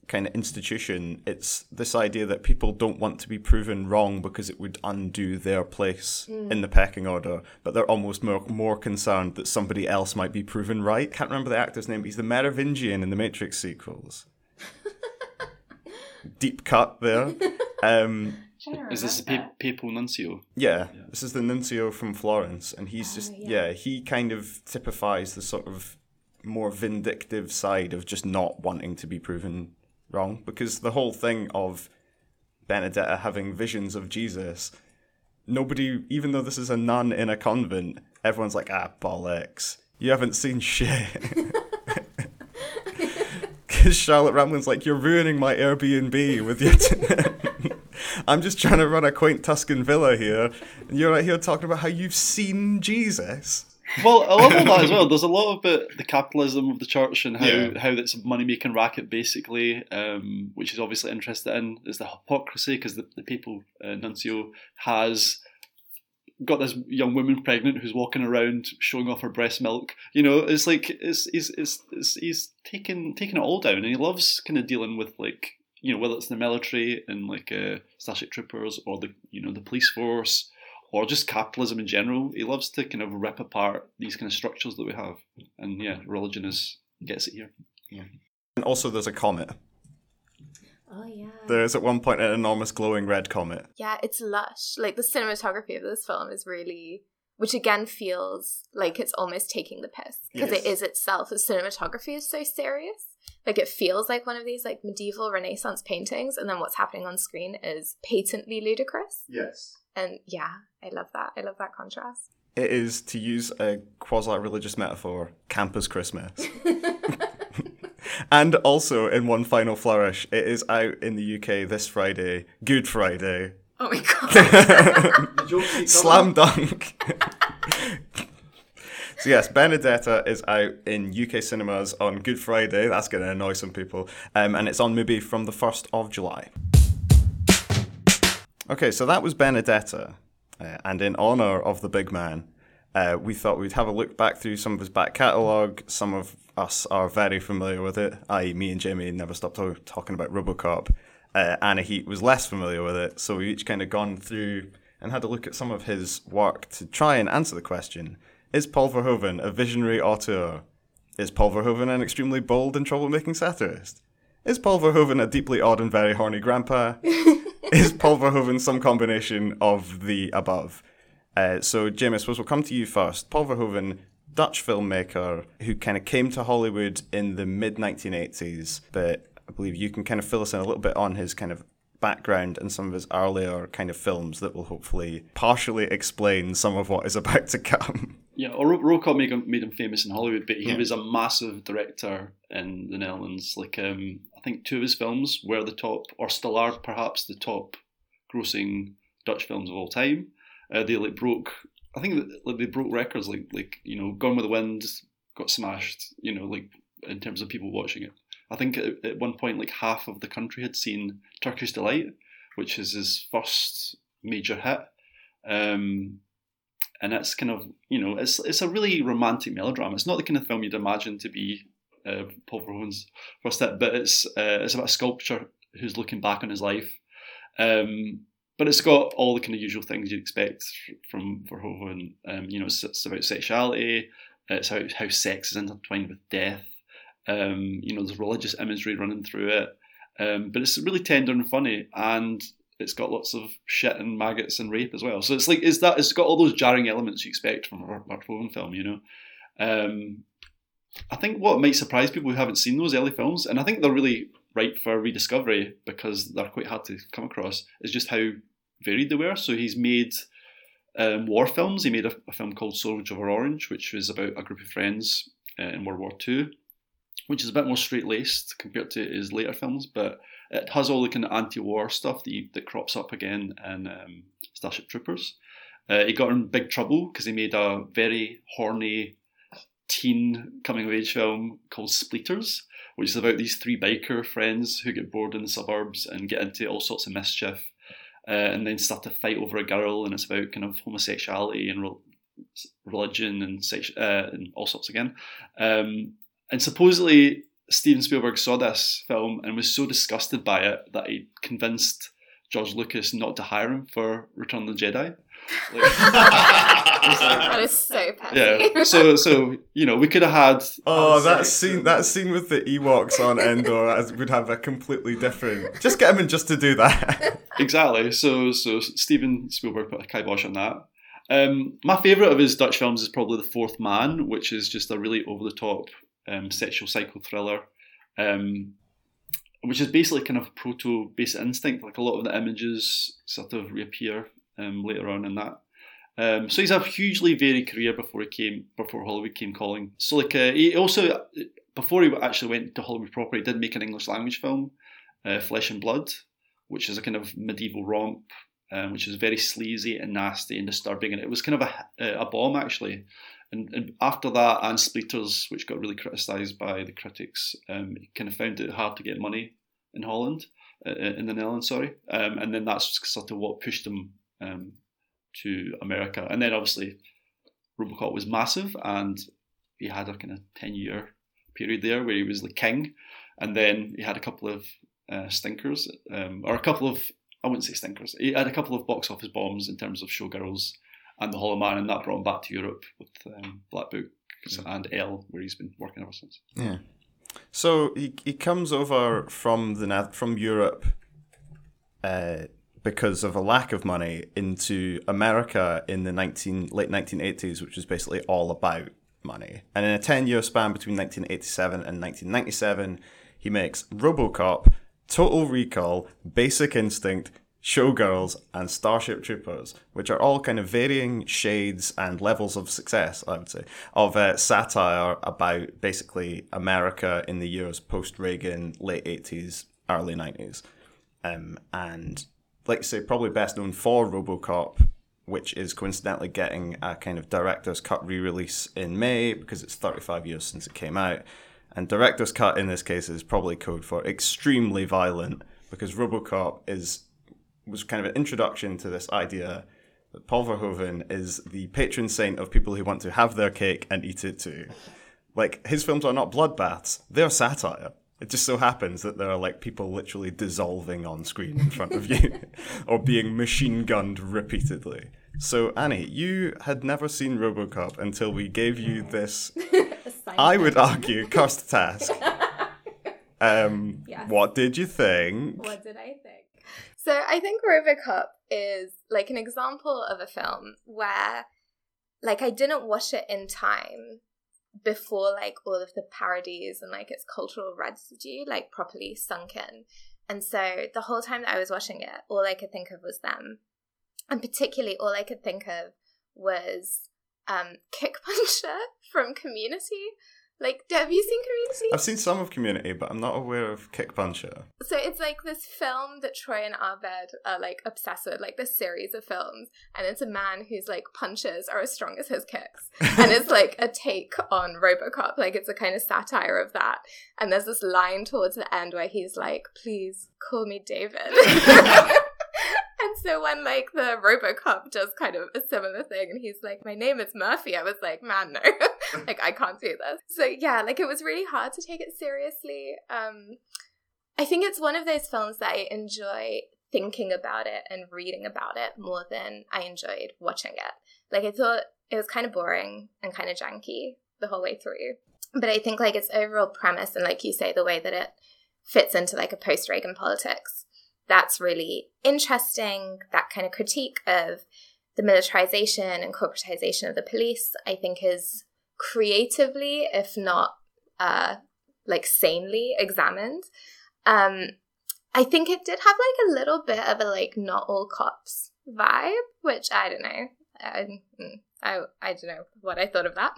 [0.08, 4.50] kind of institution, it's this idea that people don't want to be proven wrong because
[4.50, 9.36] it would undo their place in the pecking order, but they're almost more, more concerned
[9.36, 11.12] that somebody else might be proven right.
[11.12, 14.26] Can't remember the actor's name, but he's the Merovingian in the Matrix sequels.
[16.40, 17.34] Deep cut there.
[17.84, 18.38] Um,
[18.92, 20.42] Is this the pa- papal nuncio?
[20.56, 23.68] yeah, this is the nuncio from Florence, and he's Oh, just yeah.
[23.68, 23.74] yeah.
[23.74, 25.98] he kind of typifies the sort of
[26.44, 29.72] more vindictive side of just not wanting to be proven
[30.12, 31.90] wrong, because the whole thing of
[32.68, 34.72] Benedetta having visions of Jesus,
[35.48, 40.12] nobody, even though this is a nun in a convent, everyone's like, ah, bollocks, you
[40.12, 41.08] haven't seen shit.
[43.68, 46.74] Because Charlotte Rampling's like, you're ruining my Airbnb with your.
[46.74, 46.96] T-
[48.28, 50.52] I'm just trying to run a quaint Tuscan villa here,
[50.90, 53.66] and you're right here talking about how you've seen Jesus.
[54.04, 55.08] Well, I love all that as well.
[55.08, 57.78] There's a lot about the capitalism of the church and how, Yeah.
[57.80, 62.06] how it's a money making racket, basically, um, which is obviously interested in is the
[62.08, 65.40] hypocrisy because the, the papal uh, nuncio has
[66.44, 69.94] got this young woman pregnant who's walking around showing off her breast milk.
[70.14, 73.86] You know, it's like it's it's it's, it's he's taking taking it all down, and
[73.86, 75.52] he loves kind of dealing with like
[75.84, 79.54] you know whether it's the military and like uh, Starship Troopers or the you know
[79.54, 80.50] the police force
[80.92, 82.32] or just capitalism in general.
[82.34, 85.18] He loves to kind of rip apart these kind of structures that we have,
[85.60, 87.52] and yeah, religion is gets it here.
[87.92, 88.06] Yeah,
[88.56, 89.52] and also, there's a comet.
[90.92, 91.32] Oh yeah.
[91.48, 93.66] There is at one point an enormous glowing red comet.
[93.76, 94.76] Yeah, it's lush.
[94.78, 97.04] Like the cinematography of this film is really,
[97.44, 100.76] which again feels like it's almost taking the piss because it Yes.
[100.76, 101.28] is itself.
[101.28, 103.08] The cinematography is so serious.
[103.46, 107.06] Like it feels like one of these like medieval Renaissance paintings, and then what's happening
[107.06, 109.26] on screen is patently ludicrous.
[109.28, 109.76] Yes.
[109.94, 110.52] And yeah,
[110.82, 111.32] I love that.
[111.36, 112.32] I love that contrast.
[112.56, 116.32] It is, to use a quasi religious metaphor, campus Christmas.
[118.32, 122.88] and also, in one final flourish, it is out in the UK this Friday, Good
[122.88, 123.56] Friday.
[123.80, 125.88] Oh my god.
[125.90, 127.04] Slam dunk.
[129.24, 132.90] So yes, Benedetta is out in UK cinemas on Good Friday.
[132.90, 136.10] That's going to annoy some people, um, and it's on Mubi from the first of
[136.10, 136.50] July.
[138.70, 140.16] Okay, so that was Benedetta,
[140.60, 142.50] uh, and in honor of the big man,
[142.96, 145.84] uh, we thought we'd have a look back through some of his back catalogue.
[145.88, 150.16] Some of us are very familiar with it, i.e., me and Jamie never stopped talking
[150.16, 150.94] about Robocop.
[151.34, 154.70] Uh, Anahit was less familiar with it, so we each kind of gone through
[155.04, 158.18] and had a look at some of his work to try and answer the question:
[158.52, 160.62] Is Paul Verhoeven a visionary auteur?
[161.20, 164.02] Is Paul Verhoeven an extremely bold and troublemaking satirist?
[164.46, 166.96] Is Paul Verhoeven a deeply odd and very horny grandpa?
[167.72, 170.84] Is Paul Verhoeven some combination of the above?
[171.36, 173.30] Uh, so, James, I suppose we'll come to you first.
[173.30, 174.00] Paul Verhoeven,
[174.34, 179.76] Dutch filmmaker who kind of came to Hollywood in the mid 1980s, but I believe
[179.76, 181.64] you can kind of fill us in a little bit on his kind of
[182.04, 186.76] background and some of his earlier kind of films that will hopefully partially explain some
[186.78, 188.18] of what is about to come.
[188.36, 190.78] Yeah, or Ro- Robocop made him, made him famous in Hollywood, but he Yeah.
[190.78, 193.54] was a massive director in the Netherlands.
[193.56, 197.26] Like, um, I think two of his films were the top, or still are perhaps
[197.26, 197.78] the top
[198.34, 198.94] grossing
[199.26, 200.28] Dutch films of all time.
[200.74, 201.52] Uh, they like broke,
[201.96, 203.28] I think like they broke records.
[203.28, 204.84] Like, like you know, Gone with the Wind
[205.36, 206.14] got smashed.
[206.22, 206.70] You know, like
[207.04, 208.12] in terms of people watching it.
[208.54, 212.06] I think at, at one point, like half of the country had seen Turkish Delight,
[212.56, 214.80] which is his first major hit.
[215.46, 216.20] Um,
[217.02, 219.96] and it's kind of you know it's it's a really romantic melodrama.
[219.96, 221.66] It's not the kind of film you'd imagine to be
[222.06, 223.08] uh, Paul Verhoeven's
[223.42, 225.48] first hit, but it's uh, it's about a sculptor
[225.80, 227.00] who's looking back on his life.
[227.58, 228.22] Um,
[228.60, 230.64] but it's got all the kind of usual things you'd expect
[231.10, 232.14] from Verhoeven.
[232.28, 234.10] Um, you know, it's, it's about sexuality.
[234.48, 236.64] It's how how sex is intertwined with death.
[237.28, 239.78] Um, you know, there's religious imagery running through it.
[240.20, 242.44] Um, but it's really tender and funny, and
[242.80, 245.22] it's got lots of shit and maggots and rape as well.
[245.22, 247.86] So it's like is that it's got all those jarring elements you expect from a
[247.88, 249.00] Verhoeven film, you know.
[249.60, 250.24] Um,
[251.10, 253.82] I think what might surprise people who haven't seen those early films, and I think
[253.82, 258.30] they're really ripe for rediscovery because they're quite hard to come across, is just how
[258.84, 259.36] varied they were.
[259.36, 260.14] So he's made
[260.98, 261.84] um, war films.
[261.84, 264.68] He made a, a film called Soldier of Orange, which was about a group of
[264.68, 266.52] friends uh, in World War Two,
[267.28, 270.20] which is a bit more straight laced compared to his later films, but
[270.52, 273.88] it has all the kind of anti-war stuff that, you, that crops up again in
[273.88, 275.36] um, Starship Troopers.
[275.90, 279.16] Uh, he got in big trouble because he made a very horny
[279.88, 282.64] teen coming of age film called Spetters,
[282.96, 286.42] which is about these three biker friends who get bored in the suburbs and get
[286.42, 287.72] into all sorts of mischief,
[288.28, 291.70] uh, and then start to fight over a girl, and it's about kind of homosexuality
[291.70, 291.92] and re-
[292.86, 295.16] religion and sex- uh, and all sorts again.
[295.58, 296.14] Um,
[296.54, 301.28] and supposedly Steven Spielberg saw this film and was so disgusted by it that he
[301.42, 302.12] convinced
[302.52, 305.16] George Lucas not to hire him for Return of the Jedi.
[305.74, 308.40] Like, that is so petty.
[308.40, 311.84] yeah, so so you know we could have had Oh, that scene!
[311.86, 315.82] That scene with the Ewoks on Endor as- would have a completely different.
[315.82, 317.42] Just get him in just to do that.
[317.60, 318.12] exactly.
[318.12, 320.86] So so Steven Spielberg put a kibosh on that.
[321.30, 324.92] Um, my favourite of his Dutch films is probably The Fourth Man, which is just
[324.92, 325.88] a really over the top
[326.28, 327.62] um, sexual psycho thriller,
[328.18, 328.74] um,
[329.64, 331.84] which is basically kind of proto Basic Instinct.
[331.84, 335.60] Like a lot of the images sort of reappear um, later on in that.
[336.18, 339.92] Um, so he's a hugely varied career before he came before Hollywood came calling.
[339.98, 341.26] So like uh, he also
[341.76, 344.72] before he actually went to Hollywood proper, he did make an English language film,
[345.26, 346.12] uh, Flesh and Blood,
[346.68, 348.32] which is a kind of medieval romp,
[348.72, 351.68] um, which is very sleazy and nasty and disturbing, and it was kind of
[352.00, 353.06] a, a bomb actually.
[353.54, 358.10] And, and after that, and Spetters, which got really criticised by the critics, um, he
[358.16, 359.54] kind of found it hard to get money
[359.94, 360.48] in Holland,
[360.88, 364.10] uh, in the Netherlands, sorry, um, and then that's sort of what pushed him
[364.42, 364.74] um,
[365.44, 366.26] to America.
[366.32, 366.98] And then obviously,
[367.80, 369.20] RoboCop was massive, and
[369.78, 371.10] he had a kind of ten year
[371.54, 372.96] period there where he was the king,
[373.40, 374.66] and then he had a couple of
[375.12, 377.04] uh, stinkers, um, or a couple of
[377.44, 378.16] I wouldn't say stinkers.
[378.20, 380.72] He had a couple of box office bombs in terms of Showgirls
[381.20, 384.06] and The Hollow Man, and that brought him back to Europe with um, Black Book
[384.66, 386.40] and Elle, where he's been working ever since.
[386.56, 386.78] Yeah.
[387.52, 390.86] So he he comes over from the from Europe,
[392.04, 392.44] uh,
[392.84, 397.78] because of a lack of money into America in the nineteen late nineteen eighties, which
[397.78, 398.90] is basically all about
[399.24, 399.62] money.
[399.74, 403.00] And in a ten year span between nineteen eighty seven and nineteen ninety seven,
[403.38, 404.72] he makes RoboCop,
[405.08, 407.32] Total Recall, Basic Instinct.
[407.64, 413.24] Showgirls and Starship Troopers, which are all kind of varying shades and levels of success,
[413.26, 419.06] I would say, of uh, satire about basically America in the years post Reagan, late
[419.06, 420.62] 80s, early 90s.
[421.24, 422.26] Um, and
[422.68, 424.86] like you say, probably best known for Robocop,
[425.26, 429.76] which is coincidentally getting a kind of director's cut re release in May because it's
[429.76, 431.22] 35 years since it came out.
[431.76, 437.04] And director's cut in this case is probably code for extremely violent because Robocop is
[437.66, 439.66] was kind of an introduction to this idea
[440.12, 443.88] that Paul Verhoeven is the patron saint of people who want to have their cake
[443.90, 444.68] and eat it too.
[445.36, 447.94] Like his films are not bloodbaths; they're satire.
[448.22, 451.94] It just so happens that there are like people literally dissolving on screen in front
[451.94, 452.40] of you,
[452.88, 455.10] or being machine gunned repeatedly.
[455.40, 459.52] So Annie, you had never seen RoboCop until we gave you this.
[460.38, 462.12] I would argue cursed task.
[463.42, 464.30] Um, Yes.
[464.30, 465.66] What did you think?
[465.66, 466.43] What did I think?
[467.04, 471.46] So I think Robocop is like an example of a film where
[472.22, 474.22] like I didn't watch it in time
[474.86, 479.84] before like all of the parodies and like its cultural residue like properly sunk in.
[480.30, 483.02] And so the whole time that I was watching it, all I could think of
[483.04, 483.60] was them.
[484.30, 485.92] And particularly all I could think of
[486.36, 487.10] was
[487.50, 488.78] um Kick Puncher
[489.12, 490.14] from Community.
[490.60, 491.94] Like have you seen Community?
[491.94, 494.64] I've seen some of Community, but I'm not aware of Kick Puncher.
[494.84, 498.78] So it's like this film that Troy and Abed are like obsessed with, like this
[498.78, 502.46] series of films, and it's a man whose like punches are as strong as his
[502.46, 506.74] kicks, and it's like a take on RoboCop, like it's a kind of satire of
[506.74, 507.00] that.
[507.40, 511.20] And there's this line towards the end where he's like, "Please call me David."
[513.04, 516.86] And so when like the RoboCop does kind of a similar thing, and he's like,
[516.86, 518.62] "My name is Murphy," I was like, "Man, no,
[519.28, 522.18] like I can't do this." So yeah, like it was really hard to take it
[522.18, 522.96] seriously.
[523.10, 523.58] Um,
[524.38, 528.46] I think it's one of those films that I enjoy thinking about it and reading
[528.46, 530.94] about it more than I enjoyed watching it.
[531.32, 534.76] Like I thought it was kind of boring and kind of janky the whole way
[534.76, 535.16] through.
[535.54, 538.30] But I think like its overall premise and like you say, the way that it
[538.84, 540.86] fits into like a post Reagan politics,
[541.28, 543.20] that's really interesting.
[543.32, 544.66] That kind of critique of
[545.16, 548.66] the militarization and corporatization of the police, I think is
[548.98, 550.76] creatively, if not
[551.20, 551.56] uh
[552.06, 553.64] like sanely examined.
[554.26, 554.68] Um,
[555.34, 558.72] I think it did have like a little bit of a like not all cops
[558.88, 560.48] vibe, which I don't know.
[560.80, 561.08] I,
[561.42, 563.54] mm, I, I don't know what I thought of that.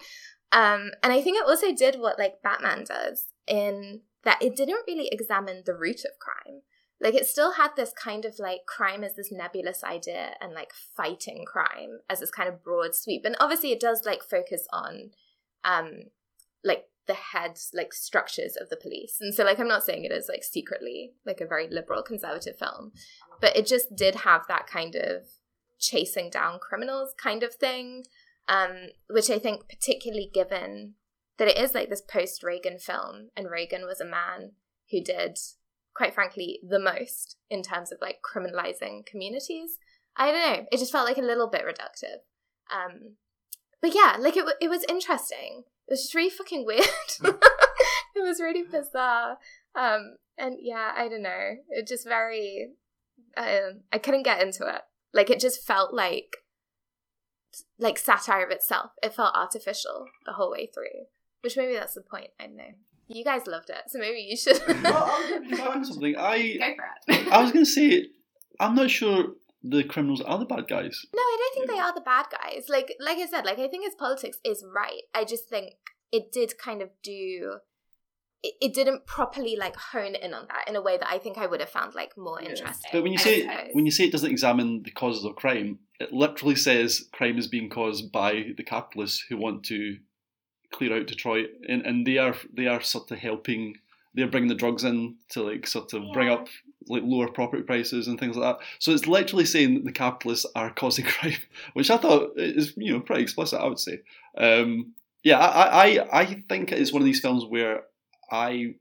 [0.52, 4.84] Um, and I think it also did what like Batman does in that it didn't
[4.88, 6.62] really examine the root of crime.
[7.02, 10.72] Like it still had this kind of like crime as this nebulous idea and like
[10.96, 13.26] fighting crime as this kind of broad sweep.
[13.26, 15.12] And obviously it does like focus on
[15.66, 16.04] um
[16.64, 19.18] like the head like structures of the police.
[19.20, 22.58] And so like I'm not saying it is like secretly like a very liberal conservative
[22.58, 22.92] film,
[23.42, 25.24] but it just did have that kind of
[25.80, 28.06] chasing down criminals kind of thing.
[28.48, 30.94] Um, which I think particularly given
[31.38, 34.52] that it is like this post Reagan film, and Reagan was a man
[34.92, 35.38] who did,
[35.96, 39.78] quite frankly, the most in terms of like criminalizing communities.
[40.16, 40.66] I don't know.
[40.72, 42.22] It just felt like a little bit reductive.
[42.72, 43.16] Um,
[43.82, 45.64] but yeah, like it, it was interesting.
[45.88, 46.86] It was just really fucking weird.
[47.24, 49.38] it was really bizarre.
[49.76, 51.56] Um, and yeah, I don't know.
[51.70, 52.70] It just very,
[53.38, 54.82] uh, I couldn't get into it.
[55.14, 56.38] Like it just felt like,
[57.80, 58.92] like satire of itself.
[59.02, 61.06] It felt artificial the whole way through,
[61.42, 62.30] which maybe that's the point.
[62.40, 62.74] I don't know.
[63.08, 64.60] You guys loved it, so maybe you should.
[64.84, 66.16] well, I was something.
[66.18, 67.28] I Go for it.
[67.32, 68.08] I was going to say,
[68.60, 69.28] I'm not sure
[69.68, 71.06] the criminals are the bad guys.
[71.14, 72.66] No, I don't think they are the bad guys.
[72.70, 75.02] Like like I said, like I think his politics is right.
[75.14, 75.74] I just think
[76.12, 77.60] it did kind of do
[78.44, 81.38] it, it didn't properly like hone in on that in a way that I think
[81.38, 82.90] I would have found like more interesting.
[82.92, 83.70] But when you I say suppose.
[83.74, 87.48] when you say it doesn't examine the causes of crime, it literally says crime is
[87.48, 89.98] being caused by the capitalists who want to
[90.72, 93.78] clear out Detroit, and and they are they are sort of helping.
[94.14, 96.48] They're bringing the drugs in to like sort of bring up
[96.88, 98.66] like lower property prices and things like that.
[98.80, 101.38] So it's literally saying that the capitalists are causing crime,
[101.74, 103.60] which I thought is you know pretty explicit.
[103.60, 104.02] I would say.
[104.38, 104.94] Um,
[105.24, 107.84] yeah, I, I I think it's one of these films where
[108.32, 108.76] I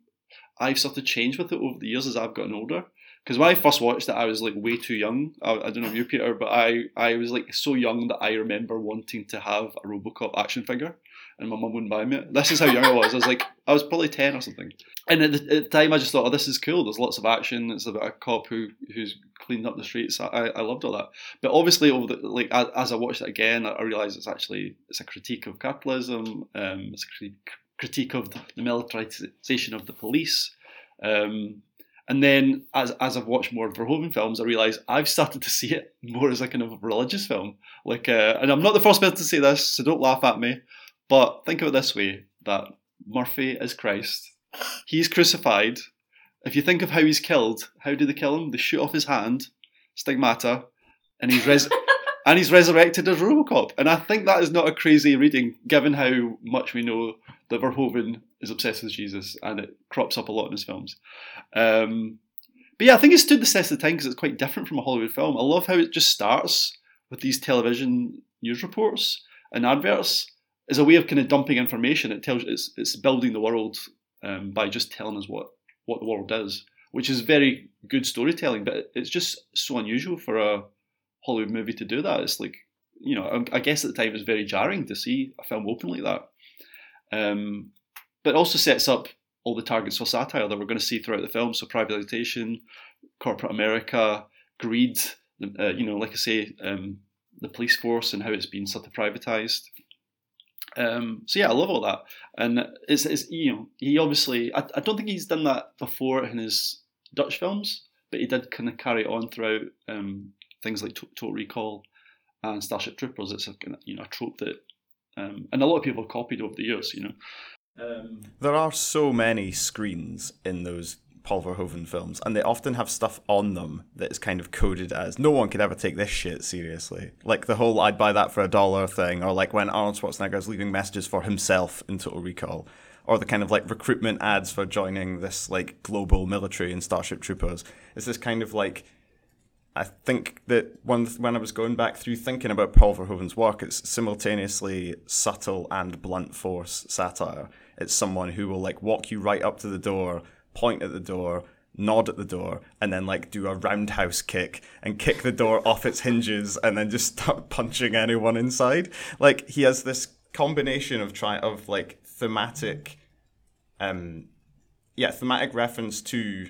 [0.58, 2.84] I've sort of changed with it over the years as I've gotten older.
[3.24, 5.34] Because when I first watched it, I was like way too young.
[5.40, 8.18] I, I don't know if you, Peter, but I, I was like so young that
[8.20, 10.94] I remember wanting to have a Robocop action figure,
[11.38, 12.32] and my mum wouldn't buy me it.
[12.32, 13.12] This is how young I was.
[13.12, 14.72] I was like, I was probably ten or something.
[15.08, 16.84] And at the, at the time, I just thought, oh, this is cool.
[16.84, 17.70] There's lots of action.
[17.70, 20.20] It's about a cop who who's cleaned up the streets.
[20.20, 21.10] I, I loved all that.
[21.42, 25.00] But obviously, over the like as, I watched it again, I, realised it's actually it's
[25.00, 26.48] a critique of capitalism.
[26.54, 27.30] Um, it's a
[27.78, 30.54] critique of the militarization of the police.
[31.02, 31.62] Um,
[32.06, 35.74] and then, as as I've watched more Verhoeven films, I realise I've started to see
[35.74, 37.56] it more as a kind of religious film.
[37.84, 40.38] Like, uh, and I'm not the first person to say this, so don't laugh at
[40.38, 40.60] me.
[41.14, 42.64] But think of it this way: that
[43.06, 44.32] Murphy is Christ.
[44.84, 45.78] He's crucified.
[46.44, 48.50] If you think of how he's killed, how do they kill him?
[48.50, 49.46] They shoot off his hand,
[49.94, 50.64] stigmata,
[51.20, 51.68] and he's res-
[52.26, 53.74] and he's resurrected as RoboCop.
[53.78, 57.14] And I think that is not a crazy reading, given how much we know
[57.48, 60.96] that Verhoeven is obsessed with Jesus, and it crops up a lot in his films.
[61.54, 62.18] Um,
[62.76, 64.80] but yeah, I think it stood the test of time because it's quite different from
[64.80, 65.36] a Hollywood film.
[65.36, 66.76] I love how it just starts
[67.08, 69.22] with these television news reports
[69.52, 70.32] and adverts
[70.70, 72.12] as a way of kind of dumping information.
[72.12, 73.76] It tells it's it's building the world
[74.22, 75.48] um, by just telling us what
[75.86, 78.64] what the world is, which is very good storytelling.
[78.64, 80.62] But it's just so unusual for a
[81.24, 82.20] Hollywood movie to do that.
[82.20, 82.56] It's like
[83.00, 85.68] you know, I- guess at the time it was very jarring to see a film
[85.68, 86.28] open like that.
[87.12, 87.70] Um,
[88.22, 89.08] but also sets up
[89.44, 91.52] all the targets for satire that we're going to see throughout the film.
[91.52, 92.62] So privatization,
[93.20, 94.24] corporate America,
[94.58, 94.98] greed.
[95.58, 96.98] Uh, you know, like I say, um,
[97.40, 99.62] the police force and how it's been sort of privatized.
[100.76, 102.00] Um, so yeah, I love all that,
[102.36, 106.24] and it's, it's you know he obviously I, I don't think he's done that before
[106.24, 106.82] in his
[107.14, 110.32] Dutch films, but he did kind of carry on throughout um,
[110.62, 111.82] things like Total Recall
[112.42, 113.32] and Starship Troopers.
[113.32, 114.56] It's a you know a trope that
[115.16, 116.92] um, and a lot of people have copied over the years.
[116.94, 117.12] You know,
[118.40, 123.20] There are so many screens in those Paul Verhoeven films, and they often have stuff
[123.28, 126.44] on them that is kind of coded as no one could ever take this shit
[126.44, 127.12] seriously.
[127.24, 130.48] Like the whole I'd buy that for a dollar thing, or like when Arnold Schwarzenegger's
[130.48, 132.68] leaving messages for himself in Total Recall,
[133.06, 137.22] or the kind of like recruitment ads for joining this like global military in Starship
[137.22, 137.64] Troopers.
[137.96, 138.84] It's this kind of like
[139.76, 143.62] I think that when when I was going back through thinking about Paul Verhoeven's work,
[143.62, 147.48] it's simultaneously subtle and blunt force satire.
[147.78, 150.22] It's someone who will like walk you right up to the door,
[150.54, 151.44] point at the door,
[151.76, 155.66] nod at the door, and then like do a roundhouse kick and kick the door
[155.66, 158.90] off its hinges, and then just start punching anyone inside.
[159.18, 162.98] Like he has this combination of try of like thematic,
[163.80, 164.28] um,
[164.96, 166.48] yeah, thematic reference to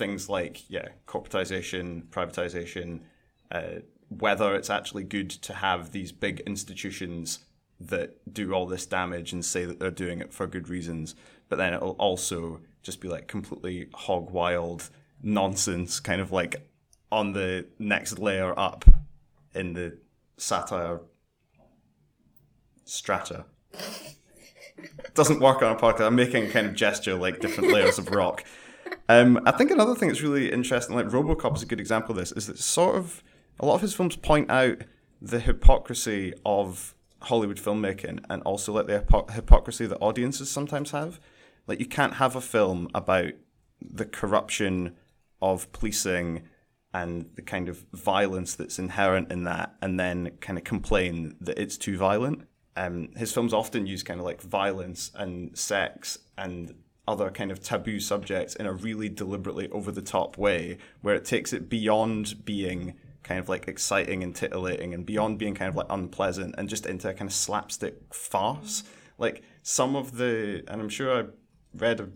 [0.00, 3.00] things like yeah corporatization privatization
[3.52, 7.40] uh, whether it's actually good to have these big institutions
[7.78, 11.14] that do all this damage and say that they're doing it for good reasons
[11.50, 14.90] but then it'll also just be like completely hog wild
[15.22, 16.66] nonsense kind of like
[17.12, 18.84] on the next layer up
[19.54, 19.98] in the
[20.36, 21.00] satire
[22.84, 23.44] strata.
[25.14, 26.06] Doesn't work on a podcast.
[26.06, 28.44] I'm making a kind of gesture like different layers of rock.
[29.08, 32.16] Um, I think another thing that's really interesting, like RoboCop is a good example of
[32.16, 33.22] this, is that sort of
[33.58, 34.78] a lot of his films point out
[35.20, 41.20] the hypocrisy of Hollywood filmmaking and also like the hypocrisy that audiences sometimes have.
[41.70, 43.32] Like you can't have a film about
[43.80, 44.96] the corruption
[45.40, 46.42] of policing
[46.92, 51.58] and the kind of violence that's inherent in that and then kind of complain that
[51.58, 52.42] it's too violent.
[52.76, 56.74] um, his films often use kind of like violence and sex and
[57.06, 61.24] other kind of taboo subjects in a really deliberately over the top way, where it
[61.24, 65.76] takes it beyond being kind of like exciting and titillating and beyond being kind of
[65.76, 68.84] like unpleasant and just into a kind of slapstick farce.
[69.18, 71.26] Like some of the, and I'm sure I
[71.74, 72.08] read a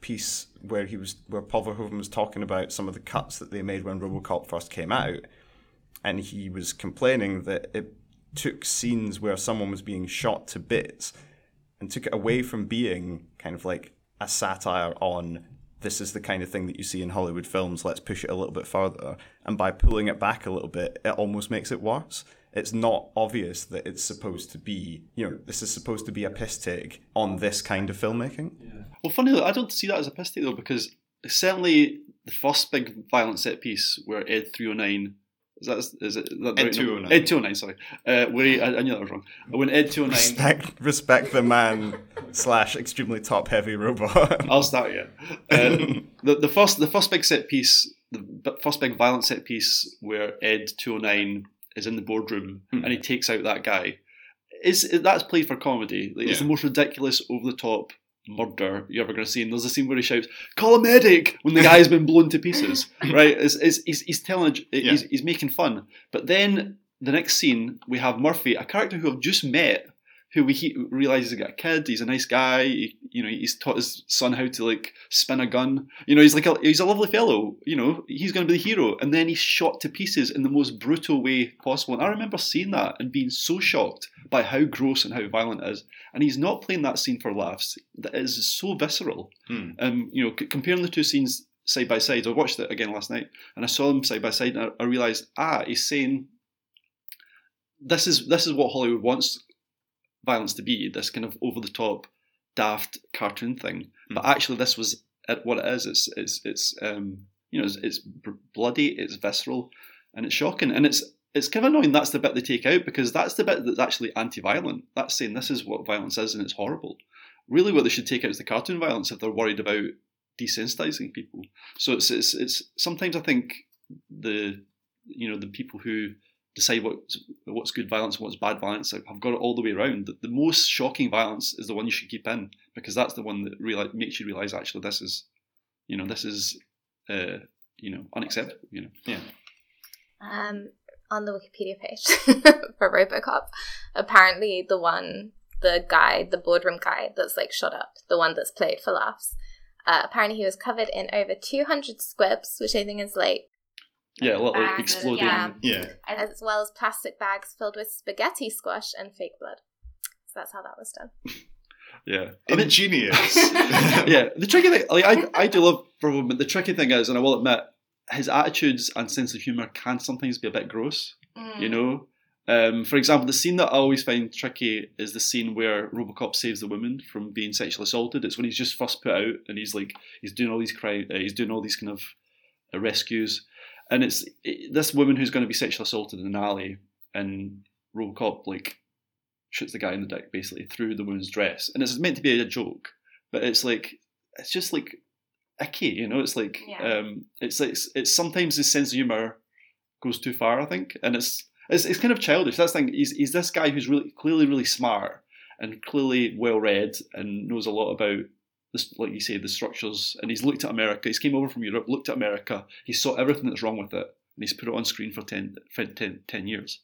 [0.00, 3.50] piece where he was where Paul Verhoeven was talking about some of the cuts that
[3.50, 5.26] they made when RoboCop first came out,
[6.04, 7.94] and he was complaining that it
[8.34, 11.12] took scenes where someone was being shot to bits
[11.80, 15.44] and took it away from being kind of like a satire on
[15.80, 18.30] this is the kind of thing that you see in Hollywood films, let's push it
[18.30, 19.16] a little bit further.
[19.44, 22.24] And by pulling it back a little bit, it almost makes it worse.
[22.56, 26.24] It's not obvious that it's supposed to be, you know, this is supposed to be
[26.24, 28.52] a piss take on this kind of filmmaking.
[28.60, 28.84] Yeah.
[29.04, 30.96] Well, funny, I don't see that as a piss take though, because
[31.26, 35.16] certainly the first big violent set piece where Ed 309
[35.58, 37.12] is that, is it, is that Ed 209.
[37.12, 37.76] Ed 209, sorry.
[38.06, 39.24] Uh, where he, I, I knew that was wrong.
[39.50, 40.10] When Ed 209.
[40.10, 41.98] Respect, respect the man
[42.32, 44.48] slash extremely top heavy robot.
[44.50, 45.06] I'll start yeah.
[45.50, 49.96] Uh, the, the first the first big set piece, the first big violent set piece
[50.00, 51.46] where Ed 209
[51.76, 52.82] is in the boardroom Hmm.
[52.84, 53.98] and he takes out that guy.
[54.64, 56.12] Is that's played for comedy.
[56.16, 57.92] Like, It's the most ridiculous, over the top
[58.28, 59.42] murder you're ever going to see.
[59.42, 62.28] And there's a scene where he shouts, "Call a medic!" when the guy's been blown
[62.30, 62.86] to pieces.
[63.12, 63.36] Right?
[63.38, 65.86] It's, it's, he's, he's telling, j- he's, he's making fun.
[66.10, 69.86] But then the next scene, we have Murphy, a character who I've just met,
[70.36, 71.88] who we he realizes he's got a kid.
[71.88, 72.64] He's a nice guy.
[72.64, 75.88] He, you know, he's taught his son how to like spin a gun.
[76.06, 77.56] You know, he's like a he's a lovely fellow.
[77.64, 78.98] You know, he's going to be the hero.
[79.00, 81.94] And then he's shot to pieces in the most brutal way possible.
[81.94, 85.62] And I remember seeing that and being so shocked by how gross and how violent
[85.62, 85.84] it is.
[86.12, 87.78] And he's not playing that scene for laughs.
[87.96, 89.30] That is so visceral.
[89.48, 89.70] Hmm.
[89.78, 92.26] Um, you know, c- comparing the two scenes side by side.
[92.26, 94.84] I watched it again last night, and I saw them side by side, and I,
[94.84, 96.26] I realized, ah, he's saying
[97.80, 99.42] this is this is what Hollywood wants
[100.26, 100.90] violence to be.
[100.92, 102.06] This kind of over the top,
[102.54, 103.90] daft cartoon thing.
[104.10, 105.02] But actually, this was
[105.44, 105.86] what it is.
[105.86, 108.00] It's it's it's um, you know it's, it's
[108.54, 109.70] bloody, it's visceral,
[110.14, 111.02] and it's shocking, and it's.
[111.34, 113.78] It's kind of annoying that's the bit they take out because that's the bit that's
[113.78, 114.84] actually anti-violent.
[114.94, 116.96] That's saying this is what violence is and it's horrible.
[117.46, 119.84] Really, what they should take out is the cartoon violence if they're worried about
[120.40, 121.42] desensitizing people.
[121.76, 123.52] So it's it's, it's sometimes I think
[124.10, 124.62] the
[125.04, 126.12] you know the people who
[126.56, 129.70] decide what's what's good violence and what's bad violence I've got it all the way
[129.70, 130.06] around.
[130.06, 133.22] The, the most shocking violence is the one you should keep in because that's the
[133.22, 135.24] one that reali makes you realize actually this is
[135.86, 136.58] you know this is
[137.08, 137.38] uh,
[137.76, 138.66] you know unacceptable.
[138.70, 138.88] You know.
[139.04, 139.20] Yeah.
[140.20, 140.70] Um,
[141.10, 142.04] on the Wikipedia page
[142.78, 143.48] for RoboCop,
[143.94, 148.50] apparently the one, the guy, the boardroom guy that's like shot up, the one that's
[148.50, 149.36] played for laughs.
[149.86, 153.48] Uh, apparently, he was covered in over 200 squibs, which I think is like,
[154.20, 155.24] Yeah, a little Bags, exploding.
[155.26, 155.52] yeah.
[155.62, 155.86] Yeah.
[156.08, 159.58] as well as plastic bags filled with spaghetti squash and fake blood.
[160.26, 161.10] So that's how that was done.
[162.04, 162.32] Yeah.
[162.48, 163.36] I mean, Ingenious.
[164.06, 167.08] yeah, the tricky thing, like I, I do love Verhoeven, but the tricky thing is,
[167.08, 167.60] and I will admit,
[168.10, 171.16] his attitudes and sense of humor can sometimes be a bit gross.
[171.58, 172.06] You know,
[172.48, 176.36] um, for example, the scene that I always find tricky is the scene where RoboCop
[176.36, 178.24] saves the woman from being sexually assaulted.
[178.24, 181.06] It's when he's just first put out and he's like he's doing all these crime,
[181.12, 182.02] uh, he's doing all these kind of
[182.72, 183.44] uh, rescues,
[183.90, 186.78] and it's it, this woman who's going to be sexually assaulted in an alley,
[187.14, 187.64] and
[187.96, 188.78] RoboCop like
[189.50, 192.22] shoots the guy in the dick basically through the woman's dress, and it's meant to
[192.22, 192.88] be a joke,
[193.32, 193.94] but it's like
[194.38, 194.96] it's just like
[195.60, 196.20] icky, you know.
[196.20, 196.98] It's like Yeah.
[196.98, 199.38] um, it's like it's, it's sometimes his sense of humor
[200.02, 202.56] goes too far, I think, and it's it's, it's kind of childish.
[202.56, 202.92] That's the thing.
[202.92, 205.22] He's he's this guy who's really clearly really smart
[205.58, 208.24] and clearly well read and knows a lot about
[208.76, 210.16] this, like you say, the structures.
[210.20, 211.08] And he's looked at America.
[211.08, 212.64] He's came over from Europe, looked at America.
[212.84, 214.06] He saw everything that's wrong with it,
[214.36, 216.80] and he's put it on screen for 10, for 10, 10 years.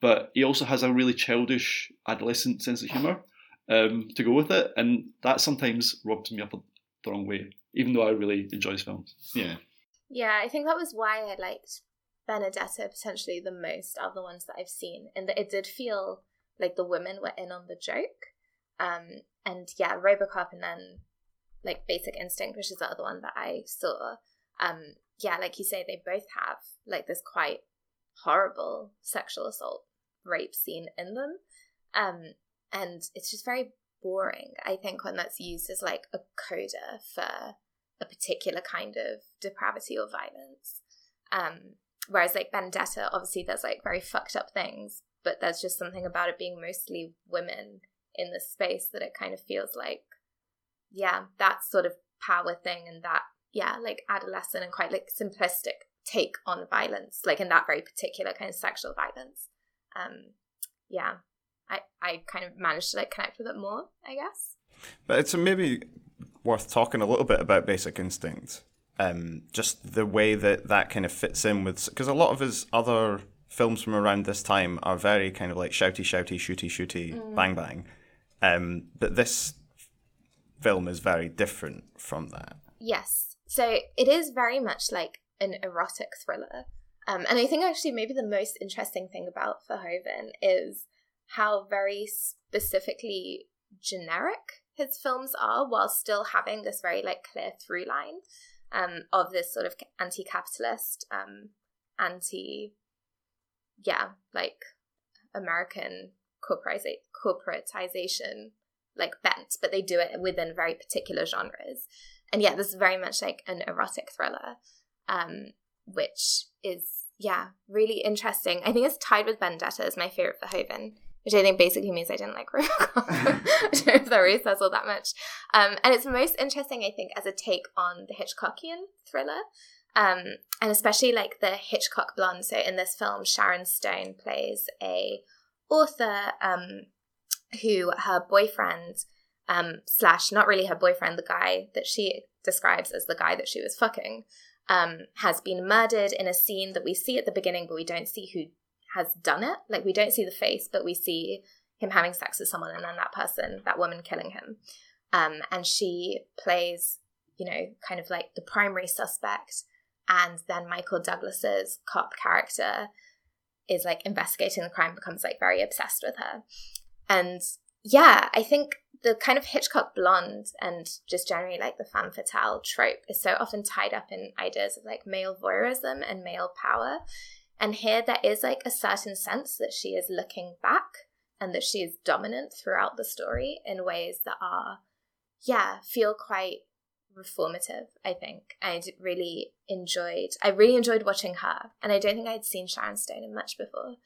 [0.00, 3.20] But he also has a really childish adolescent sense of humour
[3.68, 7.50] um, to go with it, and that sometimes rubs me up the wrong way.
[7.74, 9.14] Even though I really enjoy his films.
[9.34, 9.56] yeah.
[10.10, 11.80] Yeah, I think that was why I liked
[12.28, 16.22] Benedetta potentially the most of the ones that I've seen, and that it did feel
[16.60, 18.26] like the women were in on the joke.
[18.78, 20.98] Um, and yeah, Robocop, and then
[21.64, 24.16] like Basic Instinct, which is the other one that I saw.
[24.60, 27.60] Um, yeah, like you say, they both have like this quite
[28.22, 29.84] horrible sexual assault
[30.24, 31.38] rape scene in them.
[31.94, 32.34] Um,
[32.72, 37.54] and it's just very boring, I think, when that's used as like a coda for
[38.00, 40.82] a particular kind of depravity or violence.
[41.32, 41.76] Um,
[42.08, 46.28] whereas like Benedetta, obviously there's like very fucked up things, but there's just something about
[46.28, 47.80] it being mostly women
[48.16, 50.02] in this space that it kind of feels like,
[50.92, 53.22] yeah, that sort of power thing and that,
[53.52, 58.32] yeah, like adolescent and quite like simplistic take on violence, like in that very particular
[58.32, 59.48] kind of sexual violence.
[59.96, 60.32] Um,
[60.88, 61.14] yeah,
[61.68, 64.56] I, I kind of managed to like connect with it more, I guess.
[65.06, 65.82] But it's maybe
[66.42, 68.62] worth talking a little bit about Basic Instinct.
[68.98, 72.38] Um, just the way that that kind of fits in with because a lot of
[72.38, 76.68] his other films from around this time are very kind of like shouty, shouty, shooty,
[76.68, 77.34] shooty, mm.
[77.34, 77.84] bang, bang.
[78.40, 79.54] Um, but this
[80.60, 82.56] film is very different from that.
[82.80, 83.36] Yes.
[83.46, 86.64] So it is very much like an erotic thriller.
[87.06, 90.86] Um, and I think actually maybe the most interesting thing about Verhoeven is
[91.28, 93.46] how very specifically
[93.80, 98.20] generic his films are while still having this very like clear through line
[98.72, 101.50] um, of this sort of anti-capitalist um,
[101.98, 102.72] anti
[103.84, 104.64] yeah like
[105.34, 106.10] american
[106.42, 108.50] corporatization
[108.96, 111.86] like bent but they do it within very particular genres
[112.32, 114.56] and yeah this is very much like an erotic thriller
[115.08, 115.48] um,
[115.86, 120.92] which is yeah really interesting i think it's tied with Benedetta as my favorite Verhoeven
[121.24, 123.08] which I think basically means I didn't like Robocop.
[123.08, 125.14] I don't know if that really says all that much.
[125.54, 129.40] Um, and it's most interesting, I think, as a take on the Hitchcockian thriller.
[129.96, 132.44] Um, and especially like the Hitchcock blonde.
[132.44, 135.20] So in this film, Sharon Stone plays a
[135.70, 136.82] author um,
[137.62, 139.04] who her boyfriend
[139.48, 143.48] um, slash not really her boyfriend, the guy that she describes as the guy that
[143.48, 144.24] she was fucking,
[144.68, 147.84] um, has been murdered in a scene that we see at the beginning, but we
[147.84, 148.44] don't see who
[148.98, 149.56] has done it.
[149.68, 151.40] Like we don't see the face, but we see
[151.78, 154.56] him having sex with someone and then that person, that woman killing him.
[155.12, 156.98] Um, and she plays,
[157.36, 159.64] you know, kind of like the primary suspect.
[160.08, 162.88] And then Michael Douglas's cop character
[163.68, 166.42] is like investigating the crime, becomes like very obsessed with her.
[167.08, 167.40] And
[167.82, 172.62] yeah, I think the kind of Hitchcock blonde and just generally like the femme fatale
[172.64, 177.00] trope is so often tied up in ideas of like male voyeurism and male power.
[177.60, 181.06] And here there is like a certain sense that she is looking back
[181.40, 184.78] and that she is dominant throughout the story in ways that are,
[185.42, 186.60] yeah, feel quite
[187.16, 188.56] reformative, I think.
[188.62, 191.70] I really enjoyed I really enjoyed watching her.
[191.82, 193.96] And I don't think I'd seen Sharon Stone in much before.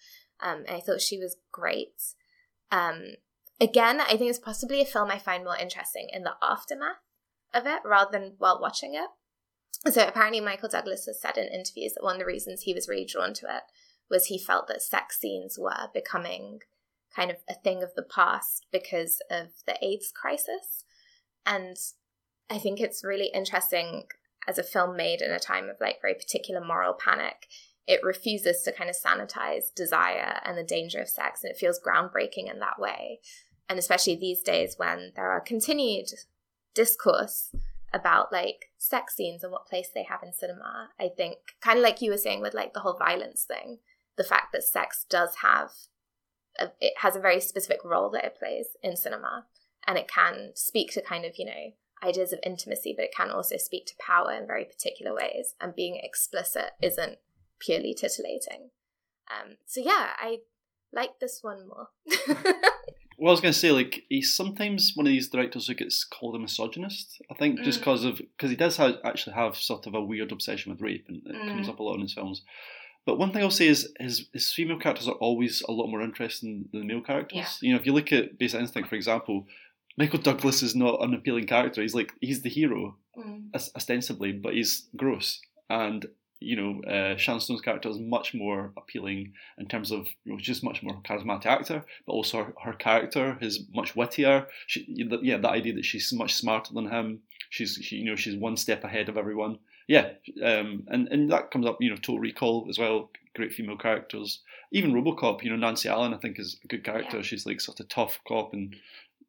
[0.41, 2.15] Um, and I thought she was great.
[2.71, 3.15] Um,
[3.61, 6.97] again, I think it's possibly a film I find more interesting in the aftermath
[7.55, 9.09] of it rather than while watching it.
[9.93, 12.89] So apparently, Michael Douglas has said in interviews that one of the reasons he was
[12.89, 13.63] really drawn to it
[14.11, 16.61] was he felt that sex scenes were becoming
[17.15, 20.85] kind of a thing of the past because of the AIDS crisis.
[21.47, 21.77] And
[22.51, 24.05] I think it's really interesting
[24.47, 27.47] as a film made in a time of like very particular moral panic.
[27.89, 31.81] It refuses to kind of sanitize desire and the danger of sex, and it feels
[31.81, 33.21] groundbreaking in that way.
[33.69, 36.11] And especially these days when there are continued
[36.75, 37.51] discourse
[37.93, 40.91] about like sex scenes and what place they have in cinema.
[41.01, 43.79] I think kind of like you were saying with like the whole violence thing,
[44.17, 45.71] the fact that sex does have
[46.59, 49.47] a, it has a very specific role that it plays in cinema
[49.87, 51.73] and it can speak to kind of, you know,
[52.03, 55.75] ideas of intimacy, but it can also speak to power in very particular ways and
[55.75, 57.19] being explicit isn't
[57.61, 58.71] purely titillating.
[59.31, 60.39] Um, so yeah, I
[60.93, 61.89] like this one more.
[63.21, 66.05] Well, I was going to say, like, he's sometimes one of these directors who gets
[66.05, 67.21] called a misogynist.
[67.29, 68.11] I think just because mm.
[68.11, 71.23] of because he does have, actually have sort of a weird obsession with rape, and
[71.27, 71.49] it mm.
[71.49, 72.43] comes up a lot in his films.
[73.05, 76.01] But one thing I'll say is his his female characters are always a lot more
[76.01, 77.59] interesting than the male characters.
[77.61, 77.69] Yeah.
[77.69, 79.47] You know, if you look at Basic Instinct, for example,
[79.97, 81.83] Michael Douglas is not an appealing character.
[81.83, 83.49] He's like he's the hero, mm.
[83.53, 85.41] ostensibly, but he's gross.
[85.69, 86.07] And
[86.41, 90.39] you know, uh, Sharon Stone's character is much more appealing in terms of you know,
[90.39, 94.47] just much more charismatic actor, but also her, her character is much wittier.
[94.67, 97.21] She, yeah, that idea that she's much smarter than him.
[97.51, 99.59] She's, she, you know, she's one step ahead of everyone.
[99.87, 100.11] Yeah,
[100.43, 103.11] um, and and that comes up, you know, Total Recall as well.
[103.35, 104.41] Great female characters.
[104.71, 107.23] Even RoboCop, you know, Nancy Allen, I think is a good character.
[107.23, 108.77] She's like sort of tough cop and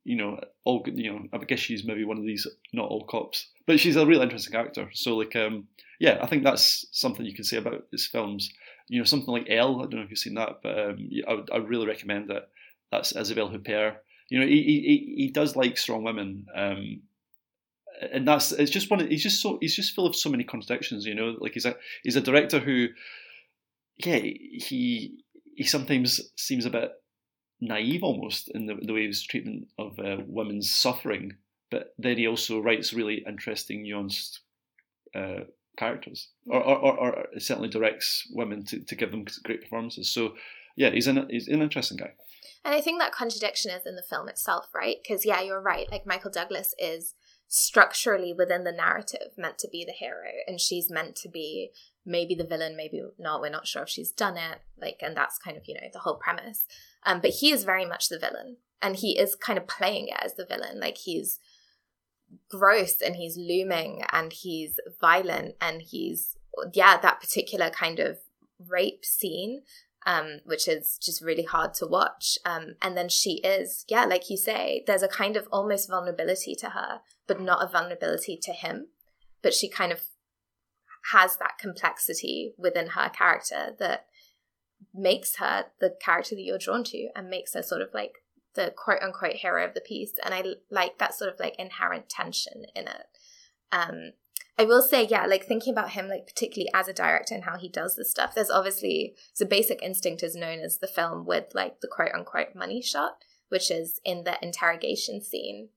[0.03, 3.47] you know, all you know, I guess she's maybe one of these not all cops,
[3.66, 4.89] but she's a real interesting character.
[4.93, 5.68] So like, um,
[6.00, 8.52] yeah, I think that's something you can say about his films.
[8.88, 9.80] You know, something like Elle.
[9.80, 12.50] I don't know if you've seen that, but um, I would I really recommend that.
[12.91, 13.97] That's Isabelle Huppert.
[14.30, 16.47] You know, he he, he does like strong women.
[16.56, 17.02] Um,
[18.14, 19.08] and that's it's just one.
[19.08, 21.06] He's just so he's just full of so many contradictions.
[21.06, 22.88] You know, like he's a he's a director who,
[23.97, 25.24] yeah, he
[25.56, 26.91] he sometimes seems a bit
[27.60, 31.34] naive almost in the, the way his treatment of uh, women's suffering,
[31.70, 34.39] but then he also writes really interesting, nuanced
[35.14, 35.43] uh,
[35.80, 40.11] characters, or, or, or, certainly directs women to, to give them great performances.
[40.11, 40.34] So,
[40.75, 42.11] yeah, he's an he's an interesting guy.
[42.65, 44.97] And I think that contradiction is in the film itself, right?
[45.01, 45.89] Because yeah, you're right.
[45.89, 47.15] Like Michael Douglas is
[47.47, 51.71] structurally within the narrative meant to be the hero, and she's meant to be
[52.05, 53.41] maybe the villain, maybe not.
[53.41, 54.59] We're not sure if she's done it.
[54.80, 56.65] Like, and that's kind of you know the whole premise.
[57.05, 60.19] Um, but he is very much the villain, and he is kind of playing it
[60.21, 60.80] as the villain.
[60.80, 61.39] Like he's
[62.49, 66.36] gross and he's looming and he's violent and he's
[66.73, 68.17] yeah that particular kind of
[68.67, 69.61] rape scene
[70.05, 72.38] um, which is just really hard to watch.
[72.45, 76.55] Um, and then she is, yeah, like you say, there's a kind of almost vulnerability
[76.55, 78.88] to her, but not a vulnerability to him.
[79.41, 80.01] But she kind of
[81.11, 84.05] has that complexity within her character that
[84.93, 88.23] makes her the character that you're drawn to and makes her sort of like
[88.56, 90.14] the quote unquote hero of the piece.
[90.24, 93.06] And I like that sort of like inherent tension in it.
[93.72, 94.12] Um,
[94.58, 97.58] I will say, yeah, like thinking about him, like particularly as a director and how
[97.58, 101.45] he does this stuff, there's obviously so basic instinct is known as the film with
[101.54, 105.70] like the quote unquote money shot, which is in the interrogation scene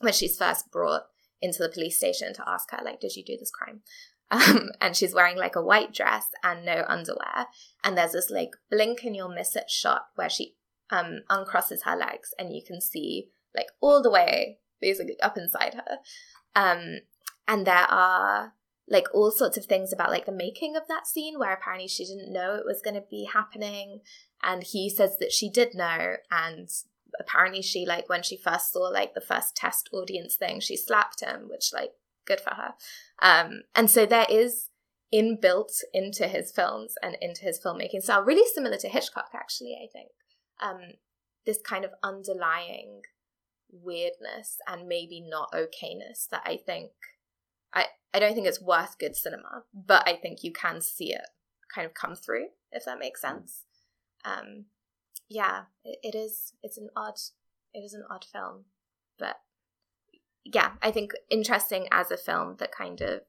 [0.00, 1.04] when she's first brought
[1.40, 3.80] into the police station to ask her, like, did you do this crime?
[4.32, 7.48] Um, and she's wearing like a white dress and no underwear.
[7.82, 10.54] And there's this like blink and you'll miss it shot where she
[10.90, 15.74] um, uncrosses her legs and you can see like all the way basically up inside
[15.74, 15.98] her.
[16.54, 17.00] Um,
[17.46, 18.54] and there are
[18.88, 22.04] like all sorts of things about like the making of that scene where apparently she
[22.04, 24.00] didn't know it was going to be happening.
[24.42, 26.68] And he says that she did know and
[27.18, 31.20] apparently she like when she first saw like the first test audience thing she slapped
[31.20, 31.90] him which like
[32.24, 32.74] good for her.
[33.20, 34.70] Um and so there is
[35.12, 39.88] inbuilt into his films and into his filmmaking style really similar to hitchcock actually i
[39.92, 40.10] think
[40.60, 40.80] um
[41.46, 43.02] this kind of underlying
[43.72, 46.90] weirdness and maybe not okayness that i think
[47.72, 51.26] I, I don't think it's worth good cinema, but I think you can see it
[51.74, 53.64] kind of come through, if that makes sense.
[54.24, 54.66] Um,
[55.28, 56.52] yeah, it, it is.
[56.62, 57.14] It's an odd.
[57.72, 58.64] It is an odd film,
[59.18, 59.36] but
[60.44, 63.20] yeah, I think interesting as a film that kind of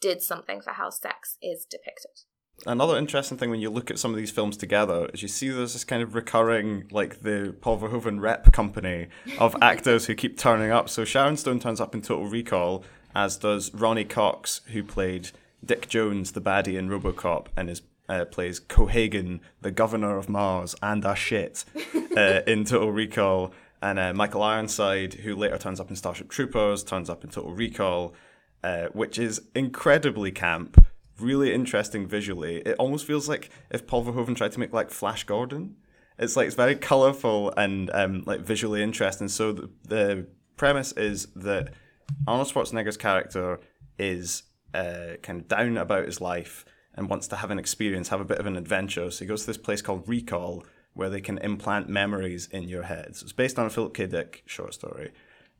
[0.00, 2.22] did something for how sex is depicted.
[2.64, 5.48] Another interesting thing when you look at some of these films together is you see
[5.48, 10.38] there's this kind of recurring, like the Paul Verhoeven rep company of actors who keep
[10.38, 10.88] turning up.
[10.88, 12.84] So Sharon Stone turns up in Total Recall,
[13.16, 15.30] as does Ronny Cox, who played
[15.64, 20.74] Dick Jones, the baddie in RoboCop, and is uh, plays Cohaagen, the governor of Mars,
[20.82, 21.64] and a shit
[22.16, 23.52] uh, in Total Recall.
[23.80, 27.52] And uh, Michael Ironside, who later turns up in Starship Troopers, turns up in Total
[27.52, 28.14] Recall,
[28.62, 30.81] uh, which is incredibly camp,
[31.20, 32.58] really interesting visually.
[32.58, 35.76] It almost feels like if Paul Verhoeven tried to make like Flash Gordon.
[36.18, 39.28] It's like it's very colorful and um, like visually interesting.
[39.28, 41.72] So the, the premise is that
[42.26, 43.60] Arnold Schwarzenegger's character
[43.98, 44.44] is
[44.74, 48.24] uh, kind of down about his life and wants to have an experience, have a
[48.24, 49.10] bit of an adventure.
[49.10, 52.82] So he goes to this place called Recall, where they can implant memories in your
[52.82, 53.16] head.
[53.16, 54.06] So it's based on a Philip K.
[54.06, 55.12] Dick short story.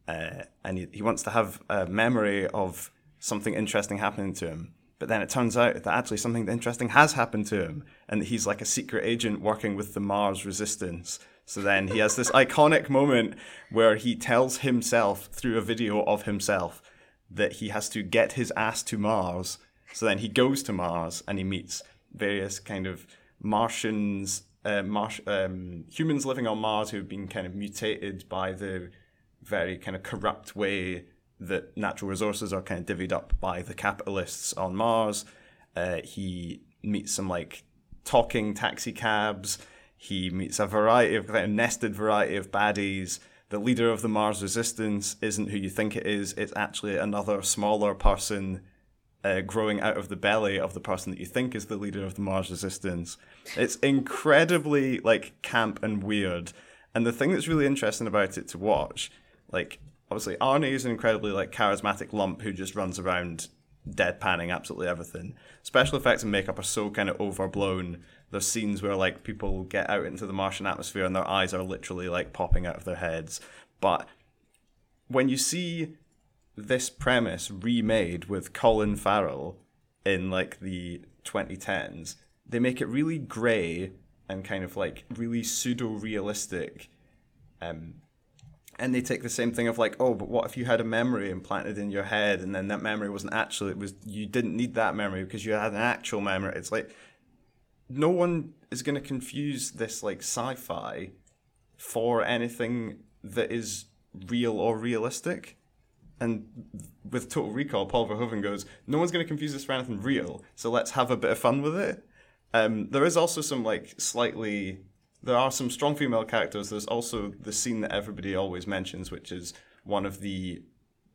[0.07, 4.75] Uh, and he, he wants to have a memory of something interesting happening to him.
[5.03, 8.27] But then it turns out that actually something interesting has happened to him, and that
[8.27, 11.19] he's like a secret agent working with the Mars Resistance.
[11.45, 13.35] So then he has this iconic moment
[13.69, 16.81] where he tells himself through a video of himself
[17.29, 19.59] that he has to get his ass to Mars.
[19.93, 21.83] So then he goes to Mars and he meets
[22.15, 23.05] various kind of
[23.41, 24.85] Martians, uh,
[25.27, 28.93] um, humans living on Mars who've been kind of mutated by the
[29.43, 31.07] very kind of corrupt way
[31.49, 35.25] that natural resources are kind of divvied up by the capitalists on Mars.
[35.77, 37.65] Uh, he meets some like
[38.05, 39.59] talking taxi cabs.
[39.97, 43.21] He meets a variety of kind of nested variety of baddies.
[43.51, 46.33] The leader of the Mars Resistance isn't who you think it is.
[46.35, 48.63] It's actually another smaller person
[49.25, 52.05] uh, growing out of the belly of the person that you think is the leader
[52.05, 53.17] of the Mars Resistance.
[53.57, 56.53] It's incredibly like camp and weird.
[56.95, 59.11] And the thing that's really interesting about it to watch,
[59.51, 59.79] like
[60.13, 63.49] obviously Arnie is an incredibly like charismatic lump who just runs around
[63.89, 65.35] deadpanning absolutely everything.
[65.63, 69.89] Special effects and makeup are so kind of overblown there's scenes where like people get
[69.91, 72.97] out into the Martian atmosphere and their eyes are literally like popping out of their
[72.97, 73.41] heads.
[73.81, 74.09] But
[75.09, 75.97] when you see
[76.57, 79.59] this premise remade with Colin Farrell
[80.05, 83.93] in like the 2010s, they make it really grey
[84.29, 86.89] and kind of like really pseudo realistic.
[87.61, 87.95] Um,
[88.83, 90.85] and they take the same thing of like, oh, but what if you had a
[90.85, 94.57] memory implanted in your head and then that memory wasn't actually, it was, you didn't
[94.57, 96.53] need that memory because you had an actual memory.
[96.57, 96.93] It's like,
[97.89, 101.13] no one is going to confuse this like sci-fi
[101.77, 103.85] for anything that is
[104.27, 105.59] real or realistic.
[106.19, 106.49] And
[107.09, 110.43] with Total Recall, Paul Verhoeven goes, no one's going to confuse this for anything real,
[110.57, 112.05] so let's have a bit of fun with it.
[112.53, 114.81] Um, there is also some like slightly,
[115.23, 116.71] there are some strong female characters.
[116.71, 119.55] There's also the scene that everybody always mentions, which is
[119.85, 120.63] one of the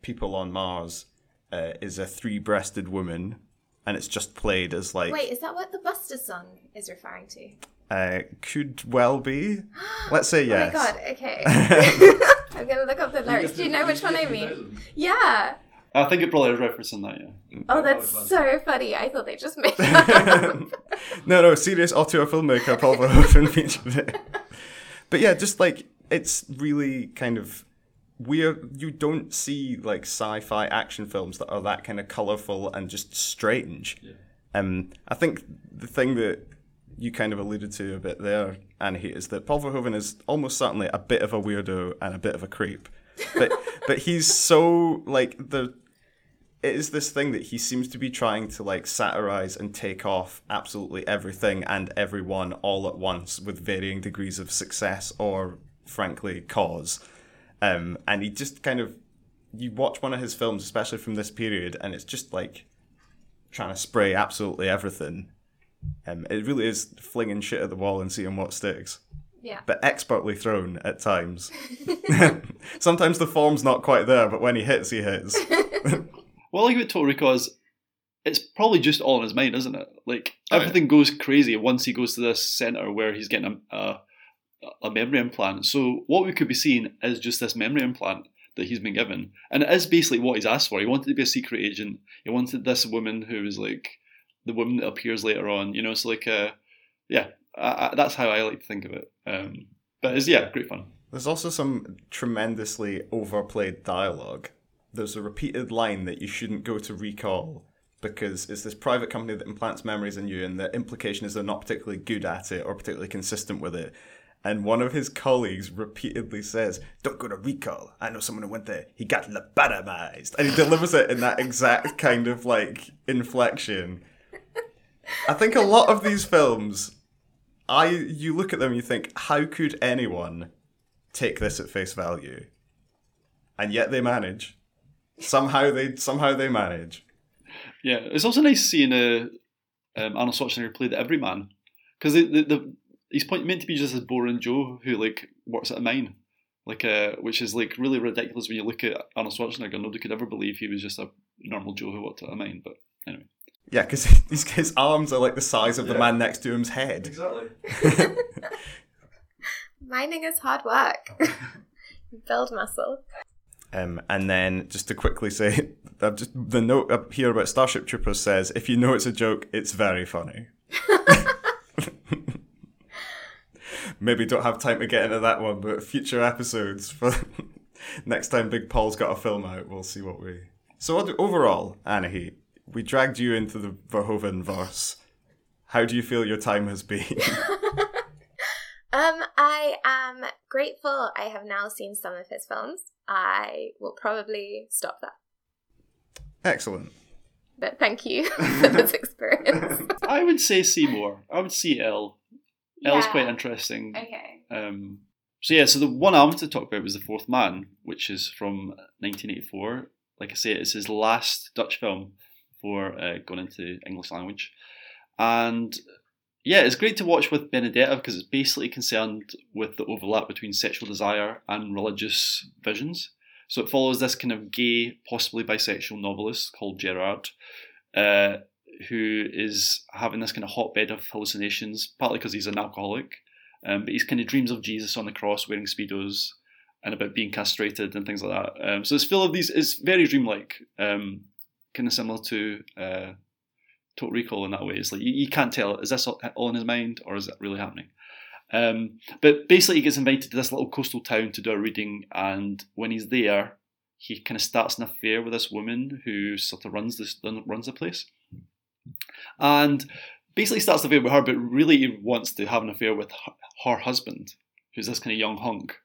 [0.02, 1.06] people on Mars
[1.52, 3.38] uh, is a three-breasted woman
[3.86, 6.46] and it's just played as like Wait, is that what the Buster song
[6.76, 7.50] is referring to?
[7.90, 9.60] uh, could well be.
[10.12, 10.74] Let's say yes.
[10.76, 11.44] Oh my god, okay.
[12.56, 13.54] I'm gonna look up the lyrics.
[13.54, 14.78] Do you know which one I mean?
[14.96, 15.56] Yeah.
[15.96, 17.60] I think it probably is referencing that, yeah.
[17.70, 18.96] Oh, that's so funny.
[18.96, 21.26] I thought they just made that up.
[21.26, 24.18] no, no, serious auteur filmmaker Paul Verhoeven featured it.
[25.10, 27.66] But yeah, just like it's really kind of
[28.20, 28.80] weird.
[28.80, 33.16] You don't see like sci-fi action films that are that kind of colorful and just
[33.16, 33.98] strange.
[34.54, 36.48] Um, I think the thing that
[36.98, 40.58] you kind of alluded to a bit there, Annie, is that Paul Verhoeven is almost
[40.58, 42.90] certainly a bit of a weirdo and a bit of a creep.
[43.36, 43.52] But
[43.88, 45.74] but he's so like the
[46.64, 50.06] it is this thing that he seems to be trying to like satirize and take
[50.06, 56.42] off absolutely everything and everyone all at once with varying degrees of success or frankly
[56.42, 57.00] cause.
[57.62, 58.96] Um, and he just kind of
[59.54, 62.66] you watch one of his films especially from this period and it's just like
[63.52, 65.30] trying to spray absolutely everything.
[66.06, 69.00] Um, it really is flinging shit at the wall and seeing what sticks
[69.48, 69.62] yeah.
[69.66, 71.52] but expertly thrown at times
[72.80, 75.38] sometimes the form's not quite there but when he hits he hits
[76.52, 77.50] Well, I like about Total Recall is
[78.26, 79.88] it's probably just all in his mind, isn't it?
[80.06, 84.02] Like everything goes crazy once he goes to this center where he's getting a, a
[84.82, 85.66] a memory implant.
[85.66, 89.32] So what we could be seeing is just this memory implant that he's been given,
[89.52, 90.80] and it is basically what he's asked for.
[90.80, 92.00] He wanted to be a secret agent.
[92.24, 94.00] He wanted this woman who was like
[94.46, 95.74] the woman that appears later on.
[95.74, 96.52] You know, it's like uh,
[97.08, 97.28] yeah,
[97.58, 99.12] I, I, that's how I like to think of it.
[99.26, 99.68] Um,
[100.02, 100.86] but it's yeah, great fun.
[101.12, 104.50] There's also some tremendously overplayed dialogue.
[104.94, 107.66] There's a repeated line that you shouldn't go to recall
[108.02, 111.44] because it's this private company that implants memories in you, and the implication is they're
[111.44, 113.94] not particularly good at it or particularly consistent with it.
[114.44, 117.94] And one of his colleagues repeatedly says, Don't go to recall.
[118.00, 118.86] I know someone who went there.
[118.96, 120.36] He got lobotomized.
[120.36, 124.04] And he delivers it in that exact kind of like inflection.
[125.28, 126.92] I think a lot of these films,
[127.70, 130.52] I you look at them and you think, how could anyone
[131.14, 132.46] take this at face value?
[133.60, 134.58] And yet they manage.
[135.20, 137.06] Somehow they somehow they manage.
[137.84, 139.28] Yeah, it's also nice seeing uh,
[139.96, 141.50] um, Arnold Schwarzenegger play the everyman
[141.98, 142.74] because the, the, the
[143.10, 146.16] he's point, meant to be just a boring Joe who like works at a mine,
[146.66, 149.82] like uh, which is like really ridiculous when you look at Arnold Schwarzenegger.
[149.82, 151.10] Nobody could ever believe he was just a
[151.40, 152.62] normal Joe who worked at a mine.
[152.64, 152.74] But
[153.72, 156.70] Yeah, because his, his arms are like the size of the man next to him's
[156.70, 157.08] head.
[157.08, 157.50] exactly.
[159.86, 161.22] Mining is hard work.
[162.28, 163.00] Build muscle.
[163.74, 165.70] Um, and then just to quickly say,
[166.02, 169.12] I've just the note up here about Starship Troopers says, if you know it's a
[169.12, 170.48] joke, it's very funny.
[174.00, 177.14] Maybe don't have time to get into that one, but future episodes for
[178.06, 180.42] next time Big Paul's got a film out, we'll see what we.
[180.78, 182.36] So what- overall, Anahit,
[182.74, 184.98] we dragged you into the Verhoeven verse.
[185.68, 187.04] How do you feel your time has been?
[188.94, 192.84] Um, I am grateful I have now seen some of his films.
[193.08, 195.12] I will probably stop that.
[196.46, 196.94] Excellent.
[197.60, 199.82] But thank you for this experience.
[200.08, 201.24] I would say see more.
[201.32, 202.18] I would see Elle.
[202.86, 203.94] Elle is quite interesting.
[203.96, 204.42] okay.
[204.50, 205.00] Um,
[205.42, 208.10] so yeah, so the one I wanted to talk about was The Fourth Man, which
[208.10, 209.92] is from 1984.
[210.20, 212.14] Like I say, it's his last Dutch film
[212.62, 214.52] before uh, going into English language,
[215.18, 215.76] and
[216.44, 220.54] yeah, it's great to watch with Benedetta because it's basically concerned with the overlap between
[220.54, 223.10] sexual desire and religious visions.
[223.50, 227.30] So it follows this kind of gay, possibly bisexual novelist called Gerard,
[227.96, 228.38] uh,
[228.88, 233.16] who is having this kind of hotbed of hallucinations, partly because he's an alcoholic,
[233.66, 236.30] um, but he's kind of dreams of Jesus on the cross wearing speedos
[236.84, 238.70] and about being castrated and things like that.
[238.70, 239.50] Um, so it's full of these.
[239.50, 241.26] It's very dreamlike, um,
[241.78, 243.14] kind of similar to uh,
[243.96, 244.76] Total Recall in that way.
[244.76, 247.36] It's like you, you can't tell is this all in his mind or is it
[247.40, 247.88] really happening.
[248.52, 252.06] Um, but basically, he gets invited to this little coastal town to do a reading,
[252.14, 253.58] and when he's there,
[253.98, 257.66] he kind of starts an affair with this woman who sort of runs this runs
[257.66, 258.06] the place,
[259.40, 259.90] and
[260.34, 263.12] basically starts an affair with her, but really he wants to have an affair with
[263.12, 263.34] her,
[263.66, 264.36] her husband,
[264.76, 265.76] who's this kind of young hunk,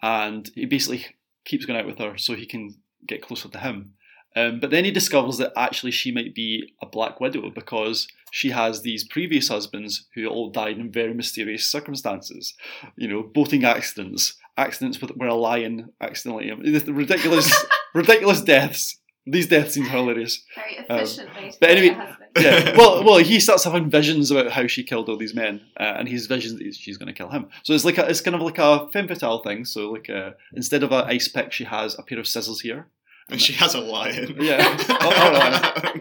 [0.00, 1.04] and he basically
[1.44, 2.76] keeps going out with her so he can
[3.06, 3.92] get closer to him.
[4.36, 8.50] Um, but then he discovers that actually she might be a black widow because she
[8.50, 12.54] has these previous husbands who all died in very mysterious circumstances.
[12.96, 16.50] You know, boating accidents, accidents with where a lion accidentally,
[16.92, 17.64] ridiculous,
[17.94, 18.98] ridiculous deaths.
[19.28, 20.44] These deaths seem hilarious.
[20.54, 21.96] Very Um, efficient to but anyway-
[22.38, 22.76] Yeah.
[22.76, 26.06] Well, well, he starts having visions about how she killed all these men, uh, and
[26.08, 27.48] his visions that she's going to kill him.
[27.64, 29.64] So it's like a, it's kind of like a femme fatale thing.
[29.64, 32.86] So like uh instead of an ice pick, she has a pair of scissors here,
[33.28, 34.36] And she has a lion.
[34.40, 34.76] Yeah.
[34.88, 35.92] Oh, oh,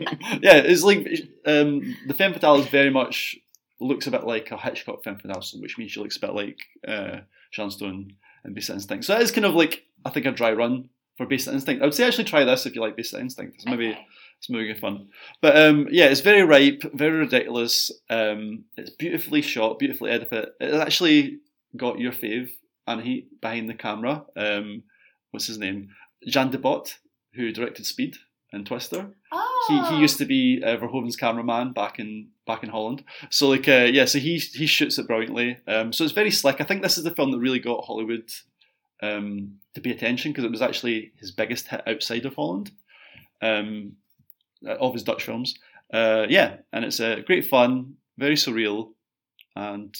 [0.41, 1.07] yeah, it's like
[1.45, 3.37] um, the femme fatale is very much
[3.79, 6.59] looks a bit like a Hitchcock femme fatale, which means she looks a bit like
[6.87, 7.19] uh,
[7.51, 8.13] Sharon Stone
[8.43, 9.05] and Basic Instinct.
[9.05, 11.81] So that is kind of like I think a dry run for Basic Instinct.
[11.81, 13.55] I would say actually try this if you like Basic Instinct.
[13.55, 14.05] It's maybe Okay.
[14.37, 15.07] it's maybe good fun.
[15.41, 17.91] But um, yeah, it's very ripe, very ridiculous.
[18.09, 20.49] Um, it's beautifully shot, beautifully edited.
[20.59, 21.39] It actually
[21.75, 22.49] got your fave
[22.87, 24.25] and he behind the camera.
[24.37, 24.83] Um,
[25.31, 25.89] what's his name?
[26.27, 26.97] Jan de Bont,
[27.35, 28.17] who directed Speed
[28.51, 29.07] and Twister.
[29.31, 29.65] Oh.
[29.67, 33.03] He, he used to be uh, Verhoeven's cameraman back in back in Holland.
[33.29, 35.57] So like uh, yeah, so he he shoots it brilliantly.
[35.67, 36.61] Um, so it's very slick.
[36.61, 38.29] I think this is the film that really got Hollywood
[39.01, 42.71] um, to pay attention because it was actually his biggest hit outside of Holland,
[43.41, 43.93] um,
[44.65, 45.55] uh, of his Dutch films.
[45.93, 48.91] Uh, yeah, and it's uh, great fun, very surreal,
[49.55, 49.95] and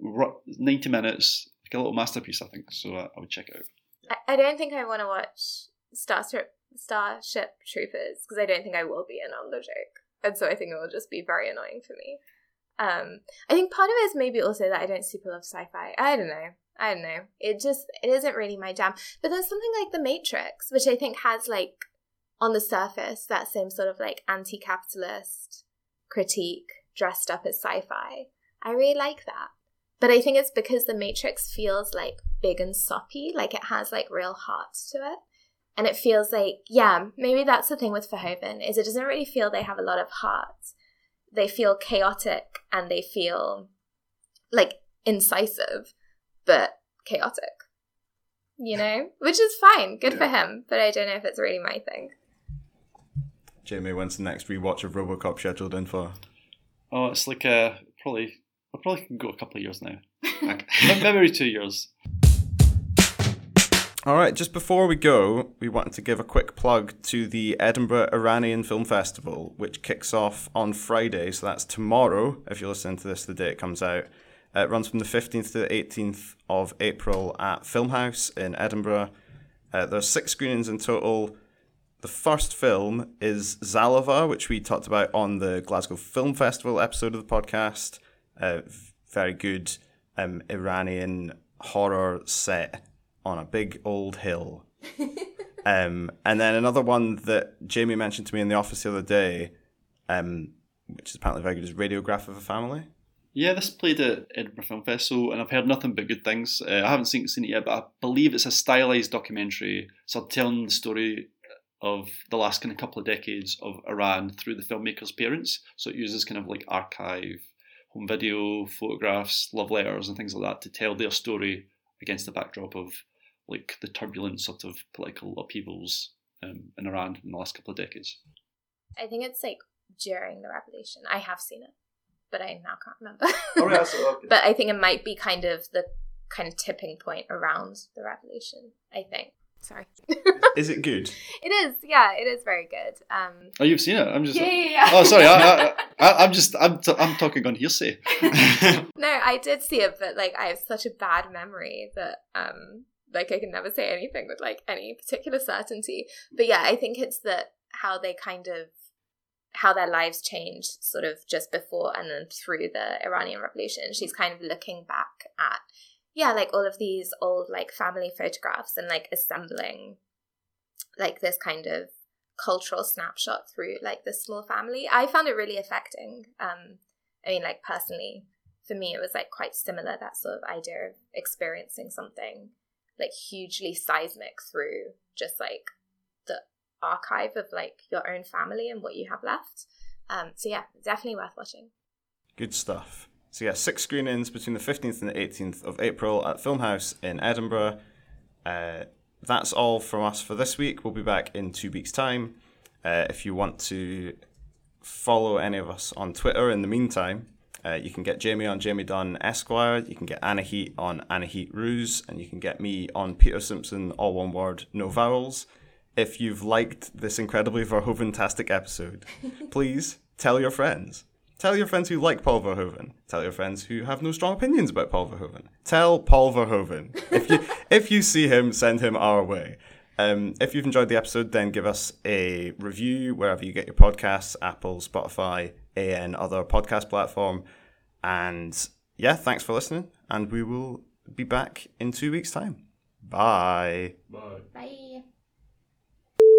[0.00, 2.72] ru- ninety minutes, like a little masterpiece, I think.
[2.72, 4.16] So uh, I would check it out.
[4.28, 8.76] I, I don't think I want to watch Starship Starship Troopers because I don't think
[8.76, 11.22] I will be in on the joke, and so I think it will just be
[11.26, 12.18] very annoying for me.
[12.78, 13.20] Um,
[13.50, 15.94] I think part of it is maybe also that I don't super love sci-fi.
[15.98, 16.50] I don't know.
[16.78, 17.22] I don't know.
[17.40, 18.94] It just it isn't really my jam.
[19.20, 21.86] But there's something like The Matrix, which I think has like
[22.40, 25.64] on the surface that same sort of like anti-capitalist
[26.08, 28.26] critique dressed up as sci-fi.
[28.62, 29.48] I really like that.
[30.00, 33.90] But I think it's because The Matrix feels like big and soppy, like it has
[33.90, 35.18] like real heart to it.
[35.78, 39.24] And it feels like, yeah, maybe that's the thing with Verhoeven, is it doesn't really
[39.24, 40.72] feel they have a lot of heart.
[41.32, 43.68] They feel chaotic and they feel
[44.52, 45.94] like incisive,
[46.44, 47.44] but chaotic.
[48.58, 49.10] You know?
[49.20, 49.98] Which is fine.
[49.98, 50.64] Good for him.
[50.68, 52.10] But I don't know if it's really my thing.
[53.64, 56.12] Jamie, when's the next rewatch of Robocop scheduled in for?
[56.90, 58.34] Oh, it's like uh, probably
[58.74, 59.98] I probably can go a couple of years now,
[61.02, 61.88] maybe two years.
[64.08, 67.60] All right, just before we go, we wanted to give a quick plug to the
[67.60, 71.30] Edinburgh Iranian Film Festival, which kicks off on Friday.
[71.30, 74.06] So that's tomorrow, if you're listening to this the day it comes out.
[74.56, 79.10] Uh, it runs from the 15th to the 18th of April at Filmhouse in Edinburgh.
[79.74, 81.36] Uh, there's six screenings in total.
[82.00, 87.14] The first film is Zalava, which we talked about on the Glasgow Film Festival episode
[87.14, 87.98] of the podcast.
[88.40, 88.62] Uh,
[89.10, 89.76] very good
[90.16, 92.87] um, Iranian horror set
[93.28, 94.64] on a big old hill.
[95.64, 99.02] um, and then another one that Jamie mentioned to me in the office the other
[99.02, 99.52] day,
[100.08, 100.52] um,
[100.86, 102.84] which is apparently very good, is Radiograph of a Family.
[103.34, 106.60] Yeah, this played at Edinburgh Film Festival, and I've heard nothing but good things.
[106.66, 110.24] Uh, I haven't seen, seen it yet, but I believe it's a stylized documentary, so
[110.24, 111.28] telling the story
[111.80, 115.60] of the last kind of couple of decades of Iran through the filmmaker's parents.
[115.76, 117.40] So it uses kind of like archive,
[117.90, 121.66] home video, photographs, love letters, and things like that to tell their story
[122.02, 122.92] against the backdrop of
[123.48, 126.10] like the turbulent sort of political upheavals
[126.42, 128.18] um, in Iran in the last couple of decades.
[128.98, 129.58] I think it's like
[130.02, 131.02] during the revolution.
[131.10, 131.70] I have seen it,
[132.30, 133.26] but I now can't remember.
[133.56, 135.84] Oh, but I think it might be kind of the
[136.28, 138.72] kind of tipping point around the revolution.
[138.92, 139.32] I think.
[139.60, 139.86] Sorry.
[140.56, 141.10] Is it good?
[141.42, 141.74] it is.
[141.82, 142.94] Yeah, it is very good.
[143.10, 144.06] Um, Oh, you've seen it?
[144.06, 144.36] I'm just.
[144.38, 144.90] yeah, yeah, yeah.
[144.92, 145.24] Oh, sorry.
[145.26, 146.54] I, I, I, I'm just.
[146.60, 146.78] I'm.
[146.78, 147.98] T- I'm talking on hearsay.
[148.22, 152.84] no, I did see it, but like I have such a bad memory that um
[153.12, 156.06] like I can never say anything with like any particular certainty.
[156.34, 158.68] But yeah, I think it's that how they kind of
[159.52, 163.92] how their lives changed sort of just before and then through the Iranian revolution.
[163.92, 165.60] She's kind of looking back at
[166.14, 169.96] yeah, like all of these old like family photographs and like assembling
[170.98, 171.90] like this kind of
[172.44, 174.88] cultural snapshot through like this small family.
[174.90, 176.26] I found it really affecting.
[176.40, 176.78] Um
[177.26, 178.24] I mean like personally
[178.66, 182.50] for me it was like quite similar that sort of idea of experiencing something
[182.98, 185.70] like hugely seismic through just like
[186.26, 186.40] the
[186.82, 189.66] archive of like your own family and what you have left
[190.10, 191.68] um so yeah definitely worth watching
[192.38, 193.08] Good stuff.
[193.32, 197.18] So yeah, six screenings between the 15th and the 18th of April at Filmhouse in
[197.18, 197.80] Edinburgh.
[198.46, 198.84] Uh,
[199.26, 200.84] that's all from us for this week.
[200.84, 202.36] We'll be back in two weeks' time.
[202.84, 204.16] Uh, if you want to
[204.80, 207.26] follow any of us on Twitter in the meantime,
[207.64, 211.52] uh, you can get Jamie on Jamie Dunn Esquire, you can get Anahit on Anahit
[211.52, 215.46] Rooz, and you can get me on Peter Simpson, all one word, no vowels.
[215.96, 219.04] If you've liked this incredibly Verhoeven-tastic episode,
[219.50, 221.04] please tell your friends.
[221.38, 222.92] Tell your friends who like Paul Verhoeven.
[223.06, 225.46] Tell your friends who have no strong opinions about Paul Verhoeven.
[225.62, 227.00] Tell Paul Verhoeven.
[227.12, 227.40] If you
[227.70, 229.56] if you see him, send him our way.
[229.98, 233.74] Um, if you've enjoyed the episode, then give us a review wherever you get your
[233.74, 237.44] podcasts Apple, Spotify, AN, other podcast platform.
[238.02, 239.88] And yeah, thanks for listening.
[240.10, 242.66] And we will be back in two weeks' time.
[243.02, 243.94] Bye.
[244.10, 244.40] Bye.
[244.52, 245.02] bye